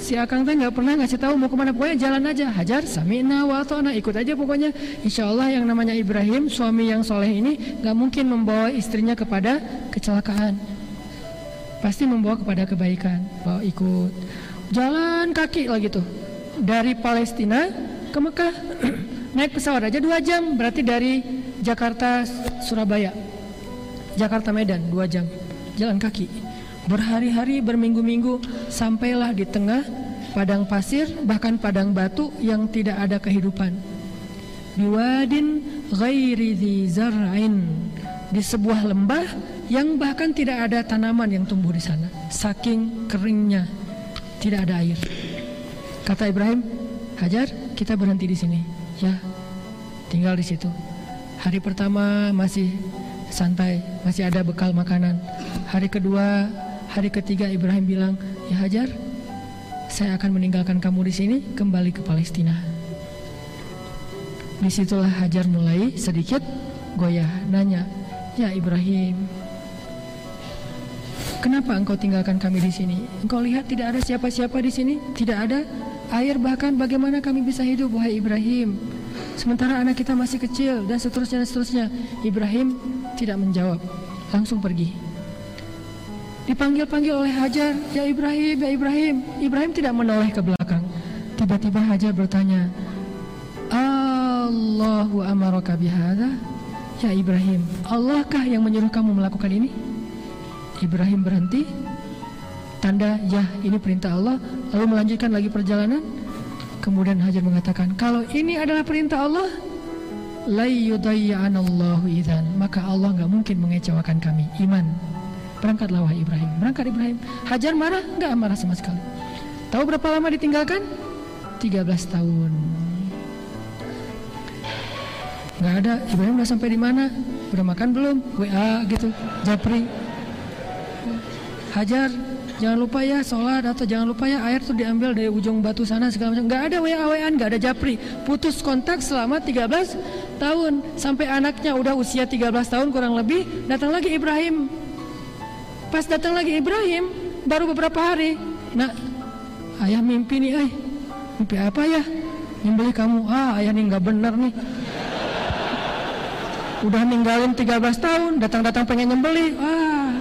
Si 0.01 0.17
Akang 0.17 0.41
teh 0.41 0.57
nggak 0.57 0.73
pernah 0.73 0.97
ngasih 0.97 1.21
tahu 1.21 1.37
mau 1.37 1.45
ke 1.45 1.53
mana. 1.53 1.69
Pokoknya 1.71 2.09
jalan 2.09 2.25
aja. 2.25 2.49
Hajar 2.49 2.81
samina 2.89 3.45
wa 3.45 3.61
ta'na 3.61 3.93
ikut 3.93 4.17
aja 4.17 4.33
pokoknya. 4.33 4.73
Insya 5.05 5.29
Allah 5.29 5.53
yang 5.53 5.69
namanya 5.69 5.93
Ibrahim 5.93 6.49
suami 6.49 6.89
yang 6.89 7.05
soleh 7.05 7.29
ini 7.29 7.77
nggak 7.85 7.95
mungkin 7.95 8.25
membawa 8.25 8.73
istrinya 8.73 9.13
kepada 9.13 9.61
kecelakaan. 9.93 10.57
Pasti 11.85 12.09
membawa 12.09 12.41
kepada 12.41 12.65
kebaikan. 12.65 13.21
Bawa 13.45 13.61
ikut. 13.61 14.11
Jalan 14.73 15.37
kaki 15.37 15.69
lagi 15.69 15.93
tuh. 15.93 16.05
Dari 16.57 16.97
Palestina 16.97 17.69
ke 18.09 18.17
Mekah. 18.17 18.53
Naik 19.37 19.55
pesawat 19.55 19.85
aja 19.85 20.01
dua 20.01 20.17
jam. 20.17 20.57
Berarti 20.57 20.81
dari 20.81 21.21
Jakarta 21.61 22.25
Surabaya. 22.65 23.13
Jakarta 24.17 24.49
Medan 24.49 24.89
dua 24.89 25.05
jam. 25.05 25.29
Jalan 25.77 26.01
kaki 26.01 26.50
Berhari-hari 26.89 27.61
berminggu-minggu 27.61 28.41
sampailah 28.69 29.33
di 29.37 29.45
tengah 29.45 29.85
padang 30.33 30.65
pasir 30.65 31.05
bahkan 31.27 31.59
padang 31.59 31.93
batu 31.93 32.33
yang 32.41 32.65
tidak 32.71 32.97
ada 32.97 33.17
kehidupan. 33.21 33.75
Biwadin 34.79 35.61
ghairi 35.91 36.87
zar'in 36.87 37.67
di 38.31 38.41
sebuah 38.41 38.87
lembah 38.87 39.27
yang 39.67 39.99
bahkan 39.99 40.31
tidak 40.31 40.71
ada 40.71 40.81
tanaman 40.81 41.29
yang 41.29 41.43
tumbuh 41.43 41.75
di 41.75 41.83
sana. 41.83 42.07
Saking 42.31 43.11
keringnya 43.11 43.67
tidak 44.39 44.65
ada 44.67 44.81
air. 44.81 44.97
Kata 46.01 46.31
Ibrahim, 46.31 46.65
Hajar, 47.21 47.51
kita 47.77 47.93
berhenti 47.93 48.25
di 48.25 48.33
sini. 48.33 48.59
Ya, 48.97 49.13
tinggal 50.09 50.33
di 50.33 50.41
situ. 50.41 50.65
Hari 51.45 51.61
pertama 51.61 52.33
masih 52.33 52.73
santai, 53.29 53.85
masih 54.01 54.25
ada 54.25 54.41
bekal 54.41 54.73
makanan. 54.73 55.21
Hari 55.69 55.87
kedua 55.87 56.49
Hari 56.91 57.07
ketiga 57.07 57.47
Ibrahim 57.47 57.87
bilang, 57.87 58.13
"Ya 58.51 58.59
Hajar, 58.59 58.91
saya 59.87 60.19
akan 60.19 60.35
meninggalkan 60.35 60.83
kamu 60.83 61.07
di 61.07 61.13
sini, 61.15 61.37
kembali 61.55 61.95
ke 61.95 62.03
Palestina." 62.03 62.51
Di 64.59 64.67
situlah 64.67 65.07
Hajar 65.07 65.47
mulai 65.47 65.95
sedikit 65.95 66.43
goyah, 66.99 67.31
nanya, 67.47 67.87
"Ya 68.35 68.51
Ibrahim, 68.51 69.15
kenapa 71.39 71.79
engkau 71.79 71.95
tinggalkan 71.95 72.35
kami 72.43 72.59
di 72.59 72.75
sini? 72.75 73.07
Engkau 73.23 73.39
lihat 73.39 73.71
tidak 73.71 73.95
ada 73.95 73.99
siapa-siapa 74.03 74.59
di 74.59 74.71
sini, 74.75 74.93
tidak 75.15 75.47
ada 75.47 75.63
air 76.11 76.35
bahkan 76.43 76.75
bagaimana 76.75 77.23
kami 77.23 77.39
bisa 77.39 77.63
hidup, 77.63 77.95
wahai 77.95 78.19
Ibrahim?" 78.19 78.75
Sementara 79.39 79.79
anak 79.79 79.95
kita 79.95 80.11
masih 80.11 80.43
kecil 80.43 80.83
dan 80.91 80.99
seterusnya 80.99 81.39
dan 81.39 81.47
seterusnya. 81.47 81.85
Ibrahim 82.27 82.75
tidak 83.15 83.39
menjawab, 83.39 83.79
langsung 84.35 84.59
pergi. 84.59 85.10
Dipanggil-panggil 86.51 87.15
oleh 87.15 87.31
Hajar, 87.31 87.71
"Ya 87.95 88.03
Ibrahim, 88.03 88.59
ya 88.59 88.69
Ibrahim." 88.75 89.15
Ibrahim 89.39 89.71
tidak 89.71 89.95
menoleh 89.95 90.35
ke 90.35 90.43
belakang. 90.43 90.83
Tiba-tiba 91.39 91.79
Hajar 91.79 92.11
bertanya, 92.11 92.67
"Allahu 93.71 95.23
amaraka 95.23 95.79
bihadza?" 95.79 96.27
Ya 96.99 97.15
Ibrahim, 97.15 97.63
Allahkah 97.87 98.43
yang 98.43 98.67
menyuruh 98.67 98.91
kamu 98.91 99.15
melakukan 99.15 99.47
ini? 99.47 99.71
Ibrahim 100.83 101.23
berhenti. 101.23 101.63
Tanda, 102.83 103.15
ya 103.31 103.47
ini 103.63 103.79
perintah 103.79 104.13
Allah. 104.13 104.35
Lalu 104.75 104.85
melanjutkan 104.91 105.31
lagi 105.31 105.47
perjalanan. 105.47 106.03
Kemudian 106.83 107.23
Hajar 107.23 107.47
mengatakan, 107.47 107.95
kalau 107.95 108.27
ini 108.35 108.59
adalah 108.59 108.83
perintah 108.83 109.23
Allah, 109.23 109.49
la 110.51 110.67
Allahu 110.67 112.05
idzan. 112.11 112.43
Maka 112.59 112.85
Allah 112.85 113.15
nggak 113.17 113.29
mungkin 113.31 113.55
mengecewakan 113.65 114.19
kami. 114.19 114.45
Iman. 114.61 115.10
Berangkatlah 115.61 116.01
wahai 116.01 116.25
Ibrahim. 116.25 116.49
Berangkat 116.57 116.85
Ibrahim. 116.89 117.17
Hajar 117.45 117.73
marah? 117.77 118.01
Enggak 118.01 118.33
marah 118.33 118.57
sama 118.57 118.73
sekali. 118.73 118.97
Tahu 119.69 119.83
berapa 119.85 120.07
lama 120.09 120.27
ditinggalkan? 120.33 120.81
13 121.61 121.85
tahun. 122.09 122.51
Enggak 125.61 125.75
ada. 125.85 125.93
Ibrahim 126.09 126.33
udah 126.41 126.49
sampai 126.49 126.67
di 126.73 126.79
mana? 126.81 127.13
Udah 127.53 127.61
makan 127.61 127.87
belum? 127.93 128.17
WA 128.41 128.81
gitu. 128.89 129.13
Japri. 129.45 129.85
Hajar, 131.71 132.11
jangan 132.59 132.77
lupa 132.81 132.99
ya 132.99 133.23
sholat 133.23 133.63
atau 133.63 133.87
jangan 133.87 134.11
lupa 134.11 134.27
ya 134.27 134.43
air 134.43 134.59
tuh 134.59 134.75
diambil 134.75 135.15
dari 135.15 135.31
ujung 135.31 135.63
batu 135.63 135.85
sana 135.85 136.09
segala 136.09 136.35
macam. 136.35 136.49
Enggak 136.49 136.61
ada 136.67 136.77
WA 136.83 137.05
WA, 137.05 137.27
enggak 137.29 137.47
ada 137.55 137.59
japri. 137.61 137.95
Putus 138.25 138.59
kontak 138.59 138.99
selama 138.99 139.39
13 139.39 139.95
tahun 140.41 140.81
sampai 140.97 141.29
anaknya 141.29 141.77
udah 141.77 141.93
usia 141.93 142.25
13 142.25 142.49
tahun 142.65 142.89
kurang 142.89 143.13
lebih 143.13 143.45
datang 143.69 143.93
lagi 143.93 144.11
Ibrahim 144.17 144.80
Pas 145.91 146.07
datang 146.07 146.31
lagi 146.31 146.55
Ibrahim, 146.55 147.11
baru 147.43 147.67
beberapa 147.75 147.99
hari, 147.99 148.39
nak, 148.71 148.95
ayah 149.83 149.99
mimpi 149.99 150.39
nih, 150.39 150.63
eh, 150.63 150.69
mimpi 151.35 151.55
apa 151.59 151.83
ya? 151.83 151.99
Nyembeli 152.63 152.95
kamu, 152.95 153.27
ah 153.27 153.59
ayah 153.59 153.75
nih 153.75 153.83
nggak 153.91 154.03
bener 154.07 154.33
nih. 154.39 154.53
Udah 156.87 157.03
ninggalin 157.03 157.51
13 157.51 157.99
tahun, 157.99 158.39
datang-datang 158.39 158.87
pengen 158.87 159.11
nyembeli, 159.11 159.51
ah. 159.59 160.15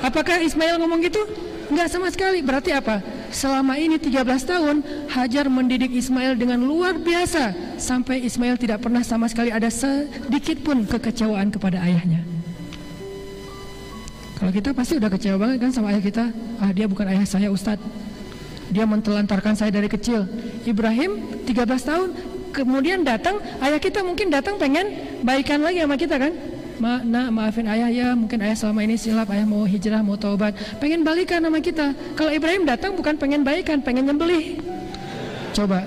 Apakah 0.00 0.40
Ismail 0.40 0.80
ngomong 0.80 1.04
gitu? 1.04 1.28
Enggak 1.68 1.92
sama 1.92 2.08
sekali. 2.08 2.40
Berarti 2.40 2.72
apa? 2.72 3.04
Selama 3.30 3.78
ini 3.78 3.94
13 3.94 4.26
tahun 4.42 4.82
Hajar 5.12 5.46
mendidik 5.46 5.94
Ismail 5.94 6.34
dengan 6.34 6.64
luar 6.66 6.98
biasa 6.98 7.54
sampai 7.78 8.26
Ismail 8.26 8.58
tidak 8.58 8.82
pernah 8.82 9.06
sama 9.06 9.30
sekali 9.30 9.54
ada 9.54 9.70
sedikit 9.70 10.58
pun 10.66 10.82
kekecewaan 10.88 11.52
kepada 11.54 11.78
ayahnya. 11.84 12.39
Kalau 14.40 14.52
kita 14.56 14.72
pasti 14.72 14.96
udah 14.96 15.12
kecewa 15.12 15.36
banget 15.36 15.56
kan 15.60 15.70
sama 15.70 15.92
ayah 15.92 16.00
kita. 16.00 16.24
Ah 16.56 16.72
dia 16.72 16.88
bukan 16.88 17.04
ayah 17.12 17.28
saya 17.28 17.52
Ustadz. 17.52 17.84
Dia 18.72 18.88
mentelantarkan 18.88 19.52
saya 19.52 19.68
dari 19.68 19.84
kecil. 19.84 20.24
Ibrahim 20.64 21.44
13 21.44 21.60
tahun 21.60 22.08
kemudian 22.56 23.04
datang 23.04 23.36
ayah 23.60 23.76
kita 23.76 24.00
mungkin 24.00 24.32
datang 24.32 24.56
pengen 24.56 25.20
baikan 25.20 25.60
lagi 25.60 25.84
sama 25.84 26.00
kita 26.00 26.16
kan. 26.16 26.32
Ma, 26.80 27.04
nah, 27.04 27.28
maafin 27.28 27.68
ayah 27.68 27.92
ya, 27.92 28.08
mungkin 28.16 28.40
ayah 28.40 28.56
selama 28.56 28.80
ini 28.80 28.96
silap, 28.96 29.28
ayah 29.28 29.44
mau 29.44 29.68
hijrah, 29.68 30.00
mau 30.00 30.16
taubat, 30.16 30.56
pengen 30.80 31.04
balikan 31.04 31.44
sama 31.44 31.60
kita. 31.60 31.92
Kalau 32.16 32.32
Ibrahim 32.32 32.64
datang 32.64 32.96
bukan 32.96 33.20
pengen 33.20 33.44
baikan, 33.44 33.84
pengen 33.84 34.08
nyembelih. 34.08 34.64
Coba, 35.52 35.84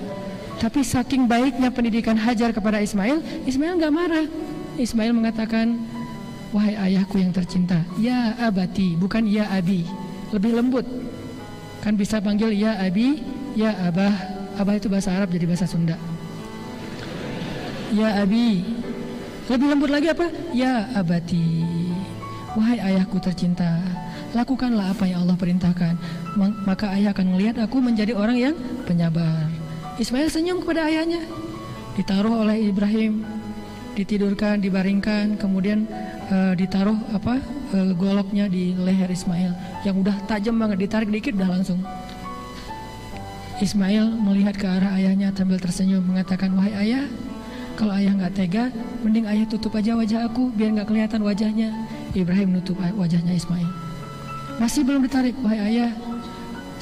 tapi 0.62 0.86
saking 0.86 1.26
baiknya 1.26 1.74
pendidikan 1.74 2.14
Hajar 2.14 2.54
kepada 2.54 2.78
Ismail, 2.78 3.18
Ismail 3.42 3.74
nggak 3.74 3.90
marah. 3.90 4.26
Ismail 4.78 5.10
mengatakan, 5.10 5.82
Wahai 6.54 6.78
ayahku 6.78 7.18
yang 7.18 7.34
tercinta, 7.34 7.82
ya 7.98 8.38
abati, 8.38 8.94
bukan 8.94 9.26
ya 9.26 9.50
abi. 9.50 9.82
Lebih 10.30 10.54
lembut. 10.54 10.86
Kan 11.82 11.98
bisa 11.98 12.22
panggil 12.22 12.54
ya 12.54 12.78
abi, 12.78 13.18
ya 13.58 13.74
abah. 13.90 14.14
Abah 14.54 14.78
itu 14.78 14.86
bahasa 14.86 15.10
Arab 15.10 15.34
jadi 15.34 15.50
bahasa 15.50 15.66
Sunda. 15.66 15.98
Ya 17.90 18.22
abi. 18.22 18.62
Lebih 19.50 19.66
lembut 19.66 19.90
lagi 19.90 20.14
apa? 20.14 20.30
Ya 20.54 20.86
abati. 20.94 21.66
Wahai 22.54 22.78
ayahku 22.78 23.18
tercinta, 23.18 23.82
lakukanlah 24.30 24.94
apa 24.94 25.10
yang 25.10 25.26
Allah 25.26 25.34
perintahkan. 25.34 25.98
Maka 26.38 26.94
ayah 26.94 27.10
akan 27.10 27.34
melihat 27.34 27.66
aku 27.66 27.82
menjadi 27.82 28.14
orang 28.14 28.38
yang 28.38 28.54
penyabar. 28.86 29.50
Ismail 29.98 30.30
senyum 30.30 30.62
kepada 30.62 30.86
ayahnya. 30.86 31.18
Ditaruh 31.98 32.46
oleh 32.46 32.70
Ibrahim, 32.70 33.26
ditidurkan, 33.98 34.62
dibaringkan, 34.62 35.34
kemudian 35.38 35.86
uh, 36.30 36.52
ditaruh 36.56 36.96
apa 37.12 37.40
uh, 37.74 37.92
goloknya 37.96 38.48
di 38.48 38.76
leher 38.76 39.08
Ismail 39.10 39.52
yang 39.82 40.00
udah 40.00 40.14
tajam 40.28 40.56
banget, 40.56 40.88
ditarik 40.88 41.10
dikit 41.10 41.36
udah 41.36 41.50
langsung. 41.50 41.80
Ismail 43.62 44.18
melihat 44.18 44.58
ke 44.58 44.66
arah 44.66 44.98
ayahnya 44.98 45.30
sambil 45.30 45.62
tersenyum 45.62 46.02
mengatakan, 46.02 46.52
wahai 46.58 46.74
ayah, 46.88 47.06
kalau 47.78 47.94
ayah 47.94 48.12
nggak 48.18 48.34
tega, 48.34 48.64
mending 49.06 49.30
ayah 49.30 49.46
tutup 49.46 49.78
aja 49.78 49.94
wajah 49.94 50.26
aku 50.26 50.50
biar 50.52 50.74
nggak 50.74 50.88
kelihatan 50.90 51.20
wajahnya. 51.22 51.70
Ibrahim 52.14 52.54
menutup 52.54 52.78
wajahnya 52.78 53.34
Ismail. 53.34 53.70
Masih 54.58 54.82
belum 54.86 55.06
ditarik, 55.06 55.34
wahai 55.42 55.60
ayah, 55.70 55.90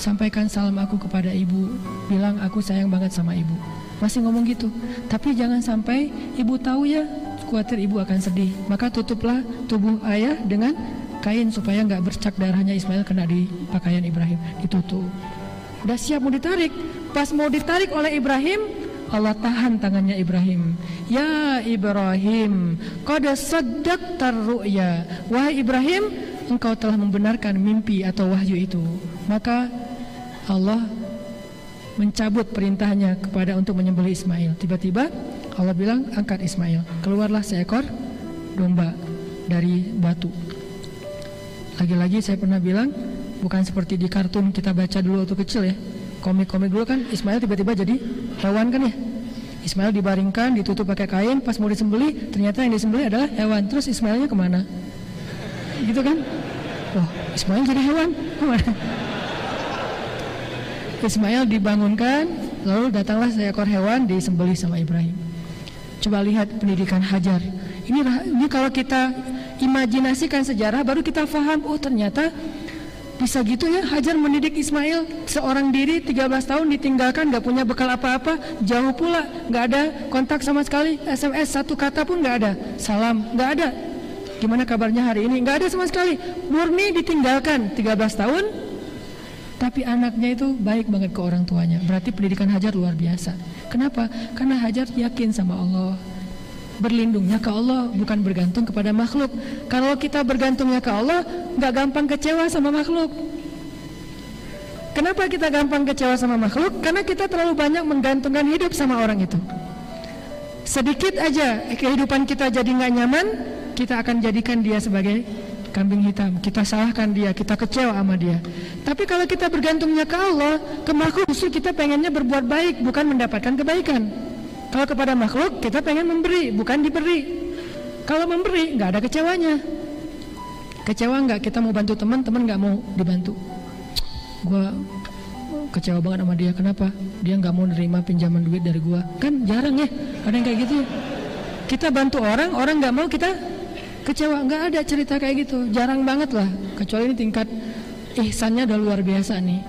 sampaikan 0.01 0.49
salam 0.49 0.77
aku 0.81 0.97
kepada 0.97 1.33
ibu, 1.33 1.73
bilang 2.09 2.41
aku 2.41 2.61
sayang 2.65 2.89
banget 2.89 3.13
sama 3.13 3.37
ibu 3.37 3.57
masih 4.03 4.19
ngomong 4.27 4.43
gitu 4.51 4.67
tapi 5.07 5.31
jangan 5.39 5.63
sampai 5.63 6.11
ibu 6.35 6.59
tahu 6.59 6.91
ya 6.91 7.07
khawatir 7.53 7.77
ibu 7.85 8.01
akan 8.01 8.17
sedih. 8.17 8.49
Maka 8.73 8.89
tutuplah 8.89 9.45
tubuh 9.69 10.01
ayah 10.09 10.41
dengan 10.41 10.73
kain 11.21 11.53
supaya 11.53 11.85
nggak 11.85 12.01
bercak 12.01 12.33
darahnya 12.41 12.73
Ismail 12.73 13.05
kena 13.05 13.29
di 13.29 13.45
pakaian 13.69 14.01
Ibrahim. 14.01 14.41
Ditutup. 14.65 15.05
Udah 15.85 16.01
siap 16.01 16.25
mau 16.25 16.33
ditarik. 16.33 16.73
Pas 17.13 17.29
mau 17.37 17.53
ditarik 17.53 17.93
oleh 17.93 18.17
Ibrahim 18.17 18.83
Allah 19.13 19.37
tahan 19.37 19.77
tangannya 19.77 20.17
Ibrahim. 20.17 20.73
Ya 21.13 21.61
Ibrahim 21.61 22.81
qad 23.05 23.29
saddaqtar 23.37 24.33
ru'ya. 24.33 25.05
Wahai 25.29 25.61
Ibrahim 25.61 26.09
engkau 26.49 26.73
telah 26.73 26.97
membenarkan 26.97 27.61
mimpi 27.61 28.01
atau 28.09 28.33
wahyu 28.33 28.57
itu. 28.57 28.81
Maka 29.29 29.69
Allah 30.49 30.89
mencabut 32.01 32.49
perintahnya 32.49 33.21
kepada 33.21 33.53
untuk 33.53 33.77
menyembelih 33.77 34.17
Ismail. 34.17 34.57
Tiba-tiba 34.57 35.13
Allah 35.57 35.77
bilang 35.77 36.09
angkat 36.17 36.41
Ismail. 36.41 36.81
Keluarlah 37.05 37.45
seekor 37.45 37.85
domba 38.57 38.97
dari 39.49 39.93
batu. 39.93 40.33
Lagi-lagi 41.77 42.25
saya 42.25 42.37
pernah 42.41 42.63
bilang 42.63 42.93
bukan 43.43 43.61
seperti 43.67 43.99
di 43.99 44.07
kartun 44.07 44.55
kita 44.55 44.73
baca 44.73 44.99
dulu 45.03 45.25
waktu 45.25 45.37
kecil 45.45 45.63
ya. 45.69 45.75
Komik-komik 46.23 46.71
dulu 46.71 46.87
kan 46.87 47.03
Ismail 47.11 47.43
tiba-tiba 47.43 47.75
jadi 47.75 47.99
hewan 48.41 48.71
kan 48.71 48.81
ya. 48.87 48.95
Ismail 49.63 49.95
dibaringkan, 49.95 50.59
ditutup 50.59 50.91
pakai 50.91 51.07
kain, 51.07 51.39
pas 51.39 51.55
mau 51.63 51.71
disembelih 51.71 52.35
ternyata 52.35 52.67
yang 52.67 52.75
disembelih 52.75 53.07
adalah 53.07 53.31
hewan. 53.31 53.71
Terus 53.71 53.87
Ismailnya 53.87 54.27
ke 54.27 54.35
mana? 54.35 54.67
Gitu 55.87 56.03
kan? 56.03 56.19
Wah, 56.99 57.09
Ismail 57.35 57.63
jadi 57.71 57.83
hewan. 57.87 58.09
Ke 58.11 58.45
mana? 58.47 58.69
Ismail 61.03 61.43
dibangunkan, 61.51 62.25
lalu 62.67 62.95
datanglah 62.95 63.31
seekor 63.31 63.67
hewan 63.67 64.07
disembelih 64.07 64.55
sama 64.55 64.79
Ibrahim. 64.83 65.22
Coba 66.03 66.19
lihat 66.27 66.51
pendidikan 66.59 66.99
Hajar. 66.99 67.39
Ini 67.87 68.03
ini 68.27 68.47
kalau 68.51 68.75
kita 68.75 69.15
imajinasikan 69.63 70.43
sejarah 70.43 70.83
baru 70.83 71.07
kita 71.07 71.23
paham 71.31 71.63
oh 71.63 71.79
ternyata 71.79 72.35
bisa 73.23 73.39
gitu 73.47 73.71
ya 73.71 73.87
Hajar 73.87 74.19
mendidik 74.19 74.59
Ismail 74.59 75.07
seorang 75.31 75.71
diri 75.71 76.03
13 76.03 76.27
tahun 76.43 76.67
ditinggalkan 76.75 77.31
gak 77.31 77.47
punya 77.47 77.63
bekal 77.63 77.87
apa-apa 77.87 78.35
jauh 78.67 78.91
pula 78.99 79.23
gak 79.47 79.65
ada 79.71 79.83
kontak 80.11 80.43
sama 80.43 80.67
sekali 80.67 80.99
SMS 81.07 81.55
satu 81.55 81.79
kata 81.79 82.03
pun 82.03 82.19
gak 82.19 82.35
ada 82.43 82.53
salam 82.83 83.23
gak 83.39 83.49
ada 83.63 83.69
gimana 84.43 84.67
kabarnya 84.67 85.07
hari 85.07 85.31
ini 85.31 85.39
gak 85.47 85.63
ada 85.63 85.67
sama 85.71 85.87
sekali 85.87 86.19
murni 86.51 86.91
ditinggalkan 86.99 87.71
13 87.79 87.95
tahun 88.19 88.45
tapi 89.63 89.87
anaknya 89.87 90.35
itu 90.35 90.59
baik 90.59 90.91
banget 90.91 91.15
ke 91.15 91.23
orang 91.23 91.47
tuanya. 91.47 91.79
Berarti 91.87 92.11
pendidikan 92.11 92.51
Hajar 92.51 92.75
luar 92.75 92.99
biasa. 92.99 93.31
Kenapa? 93.73 94.05
Karena 94.37 94.61
Hajar 94.61 94.85
yakin 94.93 95.33
sama 95.33 95.57
Allah. 95.57 95.97
Berlindungnya 96.77 97.41
ke 97.41 97.49
Allah 97.49 97.89
bukan 97.89 98.21
bergantung 98.21 98.69
kepada 98.69 98.93
makhluk. 98.93 99.33
Kalau 99.73 99.97
kita 99.97 100.21
bergantungnya 100.21 100.85
ke 100.85 100.93
Allah, 100.93 101.25
nggak 101.57 101.73
gampang 101.73 102.05
kecewa 102.05 102.53
sama 102.53 102.69
makhluk. 102.69 103.09
Kenapa 104.93 105.25
kita 105.25 105.49
gampang 105.49 105.89
kecewa 105.89 106.21
sama 106.21 106.37
makhluk? 106.37 106.85
Karena 106.85 107.01
kita 107.01 107.25
terlalu 107.25 107.57
banyak 107.57 107.81
menggantungkan 107.81 108.45
hidup 108.45 108.77
sama 108.77 109.01
orang 109.01 109.25
itu. 109.25 109.41
Sedikit 110.69 111.17
aja 111.17 111.65
kehidupan 111.73 112.29
kita 112.29 112.53
jadi 112.53 112.69
nggak 112.69 112.93
nyaman, 112.93 113.27
kita 113.73 114.05
akan 114.05 114.21
jadikan 114.21 114.61
dia 114.61 114.77
sebagai 114.85 115.25
kambing 115.73 116.05
hitam. 116.05 116.37
Kita 116.39 116.63
salahkan 116.63 117.11
dia, 117.11 117.33
kita 117.33 117.57
kecewa 117.57 117.97
sama 117.97 118.15
dia. 118.21 118.39
Tapi 118.85 119.09
kalau 119.09 119.25
kita 119.25 119.49
bergantungnya 119.49 120.05
ke 120.05 120.15
Allah, 120.15 120.61
ke 120.85 120.93
makhluk 120.93 121.27
justru 121.33 121.59
kita 121.59 121.73
pengennya 121.73 122.13
berbuat 122.13 122.45
baik, 122.45 122.85
bukan 122.85 123.17
mendapatkan 123.17 123.57
kebaikan. 123.57 124.13
Kalau 124.73 124.87
kepada 124.89 125.13
makhluk 125.17 125.65
kita 125.65 125.81
pengen 125.81 126.09
memberi, 126.09 126.53
bukan 126.53 126.85
diberi. 126.85 127.21
Kalau 128.05 128.29
memberi 128.29 128.77
nggak 128.77 128.89
ada 128.97 129.01
kecewanya. 129.01 129.55
Kecewa 130.83 131.17
nggak 131.29 131.41
kita 131.45 131.59
mau 131.63 131.73
bantu 131.73 131.97
teman, 131.97 132.21
teman 132.21 132.45
nggak 132.45 132.61
mau 132.61 132.77
dibantu. 132.97 133.33
Gua 134.45 134.75
kecewa 135.73 136.01
banget 136.01 136.19
sama 136.25 136.35
dia. 136.35 136.51
Kenapa? 136.57 136.87
Dia 137.21 137.35
nggak 137.39 137.55
mau 137.55 137.65
nerima 137.69 138.01
pinjaman 138.01 138.43
duit 138.43 138.65
dari 138.65 138.81
gua. 138.81 139.05
Kan 139.23 139.45
jarang 139.45 139.77
ya, 139.77 139.89
ada 140.25 140.35
yang 140.35 140.45
kayak 140.45 140.59
gitu 140.67 140.75
ya. 140.83 140.87
Kita 141.71 141.89
bantu 141.95 142.21
orang, 142.21 142.51
orang 142.53 142.83
nggak 142.83 142.95
mau 142.97 143.07
kita 143.07 143.52
kecewa 144.03 144.43
nggak 144.47 144.63
ada 144.73 144.81
cerita 144.83 145.15
kayak 145.17 145.47
gitu. 145.47 145.71
Jarang 145.71 146.03
banget 146.03 146.35
lah 146.35 146.49
kecuali 146.79 147.11
ini 147.11 147.17
tingkat 147.17 147.47
ihsannya 148.19 148.69
udah 148.69 148.79
luar 148.79 149.01
biasa 149.01 149.39
nih. 149.41 149.61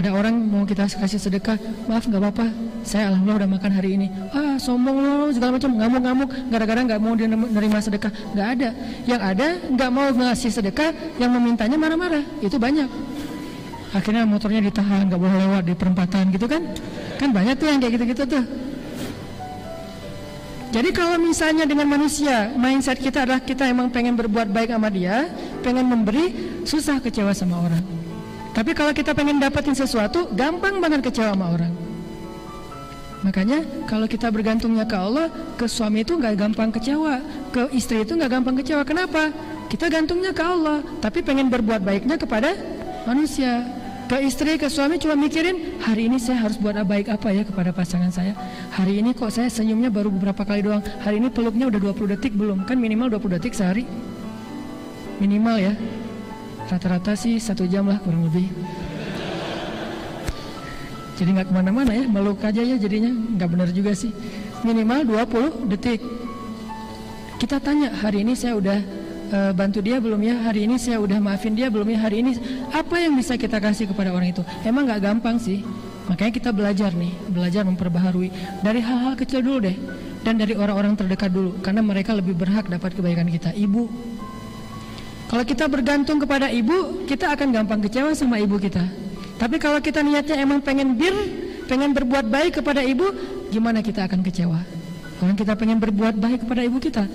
Ada 0.00 0.16
orang 0.16 0.34
mau 0.38 0.64
kita 0.64 0.86
kasih 0.86 1.20
sedekah 1.20 1.60
maaf 1.90 2.06
nggak 2.06 2.22
apa-apa 2.22 2.46
saya 2.80 3.12
alhamdulillah 3.12 3.44
udah 3.44 3.50
makan 3.52 3.70
hari 3.76 3.90
ini. 4.00 4.06
Ah 4.32 4.56
sombong 4.56 4.96
loh 4.96 5.28
segala 5.28 5.60
macam 5.60 5.70
ngamuk-ngamuk 5.76 6.28
gara-gara 6.48 6.80
nggak 6.88 7.00
mau 7.00 7.12
menerima 7.14 7.78
sedekah. 7.84 8.12
Nggak 8.32 8.48
ada. 8.56 8.68
Yang 9.04 9.20
ada 9.20 9.46
nggak 9.68 9.90
mau 9.92 10.06
ngasih 10.08 10.50
sedekah 10.50 10.90
yang 11.20 11.30
memintanya 11.36 11.76
marah-marah. 11.76 12.24
Itu 12.40 12.56
banyak. 12.56 12.88
Akhirnya 13.90 14.22
motornya 14.22 14.62
ditahan 14.62 15.10
nggak 15.10 15.20
boleh 15.20 15.36
lewat 15.36 15.62
di 15.66 15.74
perempatan 15.74 16.30
gitu 16.30 16.46
kan? 16.46 16.62
Kan 17.18 17.34
banyak 17.34 17.58
tuh 17.58 17.66
yang 17.68 17.78
kayak 17.82 17.92
gitu-gitu 17.98 18.22
tuh 18.24 18.44
jadi 20.70 20.94
kalau 20.94 21.18
misalnya 21.18 21.66
dengan 21.66 21.90
manusia 21.90 22.54
mindset 22.54 23.02
kita 23.02 23.26
adalah 23.26 23.42
kita 23.42 23.66
emang 23.66 23.90
pengen 23.90 24.14
berbuat 24.14 24.54
baik 24.54 24.70
sama 24.70 24.86
dia, 24.86 25.26
pengen 25.66 25.90
memberi, 25.90 26.30
susah 26.62 27.02
kecewa 27.02 27.34
sama 27.34 27.58
orang. 27.58 27.82
Tapi 28.54 28.70
kalau 28.70 28.94
kita 28.94 29.10
pengen 29.10 29.42
dapetin 29.42 29.74
sesuatu, 29.74 30.30
gampang 30.30 30.78
banget 30.78 31.02
kecewa 31.10 31.34
sama 31.34 31.58
orang. 31.58 31.74
Makanya 33.26 33.66
kalau 33.90 34.06
kita 34.06 34.30
bergantungnya 34.30 34.86
ke 34.86 34.94
Allah, 34.94 35.26
ke 35.58 35.66
suami 35.66 36.06
itu 36.06 36.14
nggak 36.14 36.38
gampang 36.38 36.70
kecewa, 36.70 37.18
ke 37.50 37.66
istri 37.74 38.06
itu 38.06 38.14
nggak 38.14 38.30
gampang 38.30 38.54
kecewa. 38.62 38.86
Kenapa? 38.86 39.34
Kita 39.66 39.90
gantungnya 39.90 40.30
ke 40.30 40.42
Allah, 40.42 40.86
tapi 41.02 41.18
pengen 41.26 41.50
berbuat 41.50 41.82
baiknya 41.82 42.14
kepada 42.14 42.54
manusia 43.10 43.66
ke 44.10 44.18
istri, 44.26 44.58
ke 44.58 44.66
suami 44.66 44.98
cuma 44.98 45.14
mikirin 45.14 45.78
hari 45.86 46.10
ini 46.10 46.18
saya 46.18 46.42
harus 46.42 46.58
buat 46.58 46.74
baik 46.82 47.14
apa 47.14 47.30
ya 47.30 47.46
kepada 47.46 47.70
pasangan 47.70 48.10
saya. 48.10 48.34
Hari 48.74 48.98
ini 48.98 49.14
kok 49.14 49.30
saya 49.30 49.46
senyumnya 49.46 49.86
baru 49.86 50.10
beberapa 50.10 50.42
kali 50.42 50.66
doang. 50.66 50.82
Hari 50.82 51.22
ini 51.22 51.30
peluknya 51.30 51.70
udah 51.70 51.78
20 51.78 52.18
detik 52.18 52.34
belum? 52.34 52.66
Kan 52.66 52.82
minimal 52.82 53.06
20 53.06 53.38
detik 53.38 53.54
sehari. 53.54 53.86
Minimal 55.22 55.56
ya. 55.62 55.72
Rata-rata 56.66 57.14
sih 57.14 57.38
satu 57.38 57.70
jam 57.70 57.86
lah 57.86 58.02
kurang 58.02 58.26
lebih. 58.26 58.50
Jadi 61.14 61.30
nggak 61.30 61.46
ke 61.46 61.54
mana-mana 61.54 61.94
ya, 61.94 62.02
meluk 62.10 62.42
aja 62.42 62.66
ya 62.66 62.74
jadinya 62.82 63.14
nggak 63.14 63.46
benar 63.46 63.70
juga 63.70 63.94
sih. 63.94 64.10
Minimal 64.66 65.06
20 65.06 65.70
detik. 65.70 66.02
Kita 67.38 67.62
tanya 67.62 67.94
hari 67.94 68.26
ini 68.26 68.34
saya 68.34 68.58
udah 68.58 68.99
uh, 69.30 69.52
bantu 69.54 69.80
dia 69.80 70.02
belum 70.02 70.20
ya? 70.20 70.36
Hari 70.50 70.66
ini 70.66 70.76
saya 70.76 70.98
udah 70.98 71.18
maafin 71.22 71.54
dia 71.54 71.70
belum 71.70 71.86
ya? 71.88 71.98
Hari 72.02 72.16
ini 72.22 72.32
apa 72.74 72.98
yang 73.00 73.14
bisa 73.16 73.38
kita 73.38 73.62
kasih 73.62 73.88
kepada 73.88 74.10
orang 74.10 74.34
itu? 74.34 74.42
Emang 74.66 74.84
nggak 74.86 75.00
gampang 75.00 75.38
sih. 75.38 75.62
Makanya 76.10 76.32
kita 76.34 76.50
belajar 76.50 76.90
nih 76.90 77.14
belajar 77.30 77.62
memperbaharui. 77.62 78.28
Dari 78.60 78.80
hal-hal 78.82 79.14
kecil 79.14 79.40
dulu 79.46 79.70
deh 79.70 79.76
dan 80.26 80.36
dari 80.36 80.58
orang-orang 80.58 80.98
terdekat 80.98 81.30
dulu 81.30 81.56
karena 81.62 81.80
mereka 81.80 82.12
lebih 82.12 82.34
berhak 82.34 82.66
dapat 82.66 82.90
kebaikan 82.98 83.30
kita. 83.30 83.54
Ibu. 83.54 83.84
Kalau 85.30 85.44
kita 85.46 85.70
bergantung 85.70 86.18
kepada 86.18 86.50
ibu 86.50 87.06
kita 87.06 87.30
akan 87.30 87.54
gampang 87.54 87.78
kecewa 87.86 88.10
sama 88.18 88.42
ibu 88.42 88.58
kita. 88.58 88.82
Tapi 89.38 89.56
kalau 89.62 89.78
kita 89.78 90.02
niatnya 90.02 90.42
emang 90.42 90.60
pengen 90.60 90.98
bir 90.98 91.14
pengen 91.70 91.94
berbuat 91.94 92.26
baik 92.26 92.60
kepada 92.60 92.82
ibu 92.82 93.06
gimana 93.54 93.78
kita 93.78 94.10
akan 94.10 94.26
kecewa? 94.26 94.58
Orang 95.22 95.36
kita 95.38 95.54
pengen 95.54 95.78
berbuat 95.78 96.18
baik 96.18 96.42
kepada 96.42 96.66
ibu 96.66 96.82
kita 96.82 97.06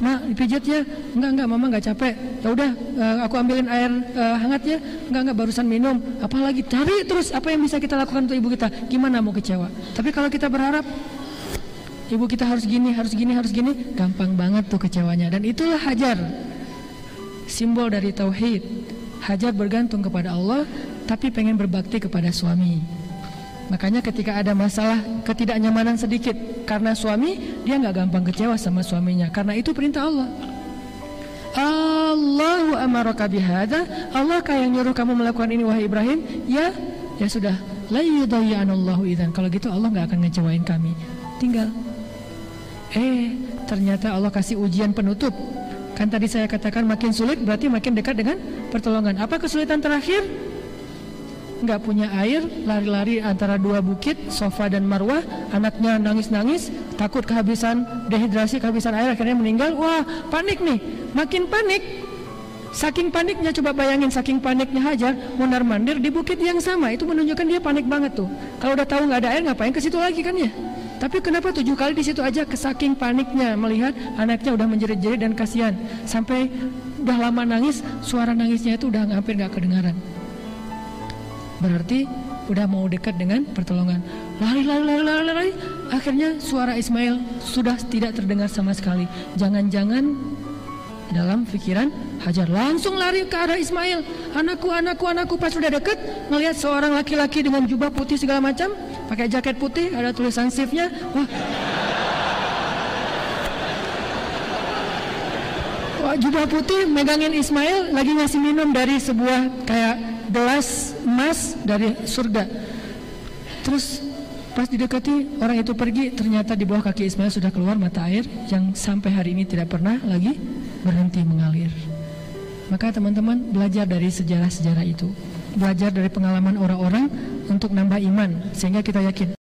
mak 0.00 0.26
dipijat 0.30 0.62
ya? 0.66 0.80
Enggak 1.14 1.30
enggak 1.34 1.46
mama 1.46 1.64
enggak 1.70 1.84
capek. 1.92 2.14
Ya 2.42 2.48
udah 2.50 2.70
uh, 2.74 3.16
aku 3.26 3.34
ambilin 3.38 3.68
air 3.70 3.90
uh, 4.14 4.36
hangat 4.40 4.62
ya. 4.66 4.78
Enggak 5.10 5.20
enggak 5.28 5.36
barusan 5.38 5.66
minum. 5.66 5.96
Apalagi 6.18 6.62
cari 6.66 7.06
terus 7.06 7.30
apa 7.30 7.52
yang 7.52 7.60
bisa 7.62 7.78
kita 7.78 7.94
lakukan 7.94 8.26
untuk 8.26 8.38
ibu 8.38 8.48
kita. 8.50 8.68
Gimana 8.90 9.22
mau 9.22 9.30
kecewa? 9.30 9.68
Tapi 9.94 10.10
kalau 10.10 10.32
kita 10.32 10.50
berharap 10.50 10.86
ibu 12.10 12.24
kita 12.28 12.44
harus 12.44 12.64
gini 12.68 12.92
harus 12.92 13.12
gini 13.16 13.32
harus 13.32 13.50
gini 13.50 13.94
gampang 13.94 14.34
banget 14.34 14.66
tuh 14.66 14.80
kecewanya. 14.80 15.30
Dan 15.30 15.46
itulah 15.46 15.78
hajar. 15.78 16.18
Simbol 17.46 17.92
dari 17.92 18.10
tauhid. 18.10 18.62
Hajar 19.24 19.56
bergantung 19.56 20.04
kepada 20.04 20.36
Allah 20.36 20.68
tapi 21.08 21.32
pengen 21.32 21.56
berbakti 21.56 22.00
kepada 22.00 22.28
suami 22.32 23.03
makanya 23.72 24.00
ketika 24.04 24.36
ada 24.36 24.52
masalah 24.52 24.98
ketidaknyamanan 25.24 25.96
sedikit. 25.96 26.36
Karena 26.64 26.96
suami 26.96 27.60
dia 27.64 27.76
nggak 27.76 27.94
gampang 27.94 28.24
kecewa 28.24 28.56
sama 28.56 28.80
suaminya. 28.80 29.28
Karena 29.28 29.56
itu 29.56 29.72
perintah 29.76 30.08
Allah. 30.08 30.28
Allahu 31.54 32.74
amaraka 32.74 33.30
bihada 33.30 33.86
Allah 34.10 34.42
kayak 34.42 34.74
nyuruh 34.74 34.90
kamu 34.90 35.14
melakukan 35.14 35.50
ini 35.54 35.62
wahai 35.62 35.86
Ibrahim? 35.86 36.18
Ya 36.50 36.74
ya 37.22 37.30
sudah. 37.30 37.54
La 37.92 38.00
yudayyanallahu 38.00 39.06
idan 39.06 39.30
kalau 39.30 39.46
gitu 39.52 39.70
Allah 39.70 39.92
nggak 39.92 40.10
akan 40.10 40.18
ngecewain 40.26 40.64
kami. 40.66 40.96
Tinggal. 41.38 41.70
Eh, 42.94 43.36
ternyata 43.66 44.14
Allah 44.14 44.30
kasih 44.34 44.58
ujian 44.58 44.90
penutup. 44.90 45.34
Kan 45.94 46.10
tadi 46.10 46.26
saya 46.26 46.50
katakan 46.50 46.82
makin 46.90 47.14
sulit 47.14 47.38
berarti 47.38 47.70
makin 47.70 47.94
dekat 47.94 48.18
dengan 48.18 48.34
pertolongan. 48.74 49.14
Apa 49.22 49.38
kesulitan 49.38 49.78
terakhir? 49.78 50.26
Nggak 51.64 51.80
punya 51.80 52.12
air, 52.12 52.44
lari-lari 52.68 53.24
antara 53.24 53.56
dua 53.56 53.80
bukit, 53.80 54.28
Sofa 54.28 54.68
dan 54.68 54.84
Marwah. 54.84 55.24
Anaknya 55.48 55.96
nangis-nangis, 55.96 56.68
takut 57.00 57.24
kehabisan 57.24 57.88
dehidrasi, 58.12 58.60
kehabisan 58.60 58.92
air, 58.92 59.16
akhirnya 59.16 59.32
meninggal. 59.32 59.72
Wah, 59.80 60.04
panik 60.28 60.60
nih, 60.60 60.76
makin 61.16 61.48
panik. 61.48 62.04
Saking 62.74 63.14
paniknya, 63.14 63.54
coba 63.54 63.70
bayangin 63.70 64.10
saking 64.10 64.42
paniknya 64.42 64.82
Hajar 64.82 65.14
mondar 65.38 65.62
mandir 65.62 66.02
di 66.02 66.10
bukit 66.10 66.36
yang 66.42 66.58
sama. 66.58 66.90
Itu 66.90 67.06
menunjukkan 67.06 67.46
dia 67.46 67.60
panik 67.62 67.86
banget 67.86 68.18
tuh. 68.18 68.26
Kalau 68.58 68.74
udah 68.74 68.82
tahu 68.82 69.06
nggak 69.06 69.20
ada 69.22 69.30
air, 69.30 69.42
ngapain 69.46 69.70
ke 69.70 69.78
situ 69.78 69.94
lagi 69.94 70.20
kan 70.26 70.34
ya? 70.34 70.50
Tapi 70.98 71.22
kenapa 71.22 71.54
tujuh 71.54 71.78
kali 71.78 71.94
di 71.94 72.02
situ 72.02 72.18
aja 72.18 72.42
kesaking 72.42 72.98
paniknya 72.98 73.54
melihat 73.54 73.94
anaknya 74.18 74.58
udah 74.58 74.66
menjerit-jerit 74.66 75.22
dan 75.22 75.38
kasihan 75.38 75.74
sampai 76.02 76.50
udah 76.98 77.30
lama 77.30 77.46
nangis 77.46 77.84
suara 78.02 78.34
nangisnya 78.34 78.74
itu 78.74 78.90
udah 78.90 79.06
hampir 79.06 79.38
nggak 79.38 79.54
kedengaran. 79.54 79.94
Berarti 81.62 82.06
udah 82.50 82.66
mau 82.68 82.84
dekat 82.90 83.16
dengan 83.16 83.46
pertolongan. 83.54 84.02
Lari 84.42 84.62
lari 84.66 84.84
lari 84.84 85.02
lari 85.02 85.24
lari. 85.26 85.52
Akhirnya 85.94 86.38
suara 86.42 86.74
Ismail 86.74 87.20
sudah 87.40 87.78
tidak 87.88 88.18
terdengar 88.18 88.50
sama 88.50 88.74
sekali. 88.74 89.06
Jangan-jangan 89.38 90.04
dalam 91.14 91.46
pikiran 91.46 91.92
Hajar 92.24 92.48
langsung 92.48 92.96
lari 92.96 93.28
ke 93.28 93.36
arah 93.36 93.60
Ismail. 93.60 94.00
Anakku, 94.32 94.72
anakku, 94.72 95.04
anakku. 95.04 95.36
Pas 95.36 95.52
sudah 95.52 95.68
dekat, 95.68 96.00
melihat 96.32 96.56
seorang 96.56 96.96
laki-laki 96.96 97.44
dengan 97.44 97.68
jubah 97.68 97.92
putih 97.92 98.16
segala 98.16 98.40
macam, 98.40 98.72
pakai 99.12 99.28
jaket 99.28 99.60
putih, 99.60 99.92
ada 99.92 100.08
tulisan 100.08 100.48
shiftnya. 100.48 100.88
Wah, 101.12 101.28
Wah, 106.00 106.16
jubah 106.16 106.48
putih 106.48 106.88
megangin 106.88 107.32
Ismail 107.32 107.92
lagi 107.92 108.12
ngasih 108.12 108.40
minum 108.40 108.72
dari 108.72 108.96
sebuah 108.96 109.68
kayak 109.68 110.13
gelas 110.34 110.98
emas 111.06 111.54
dari 111.62 111.94
surga. 112.02 112.42
Terus 113.62 114.02
pas 114.58 114.66
didekati 114.66 115.38
orang 115.38 115.62
itu 115.62 115.72
pergi 115.78 116.10
ternyata 116.10 116.58
di 116.58 116.66
bawah 116.66 116.90
kaki 116.90 117.06
Ismail 117.06 117.30
sudah 117.30 117.54
keluar 117.54 117.78
mata 117.78 118.02
air 118.10 118.26
yang 118.50 118.74
sampai 118.74 119.14
hari 119.14 119.30
ini 119.38 119.46
tidak 119.46 119.70
pernah 119.70 119.94
lagi 120.02 120.34
berhenti 120.82 121.22
mengalir. 121.22 121.70
Maka 122.66 122.90
teman-teman 122.90 123.54
belajar 123.54 123.86
dari 123.86 124.10
sejarah-sejarah 124.10 124.82
itu. 124.82 125.06
Belajar 125.54 125.94
dari 125.94 126.10
pengalaman 126.10 126.58
orang-orang 126.58 127.06
untuk 127.46 127.70
nambah 127.70 128.02
iman 128.10 128.50
sehingga 128.58 128.82
kita 128.82 129.06
yakin 129.06 129.38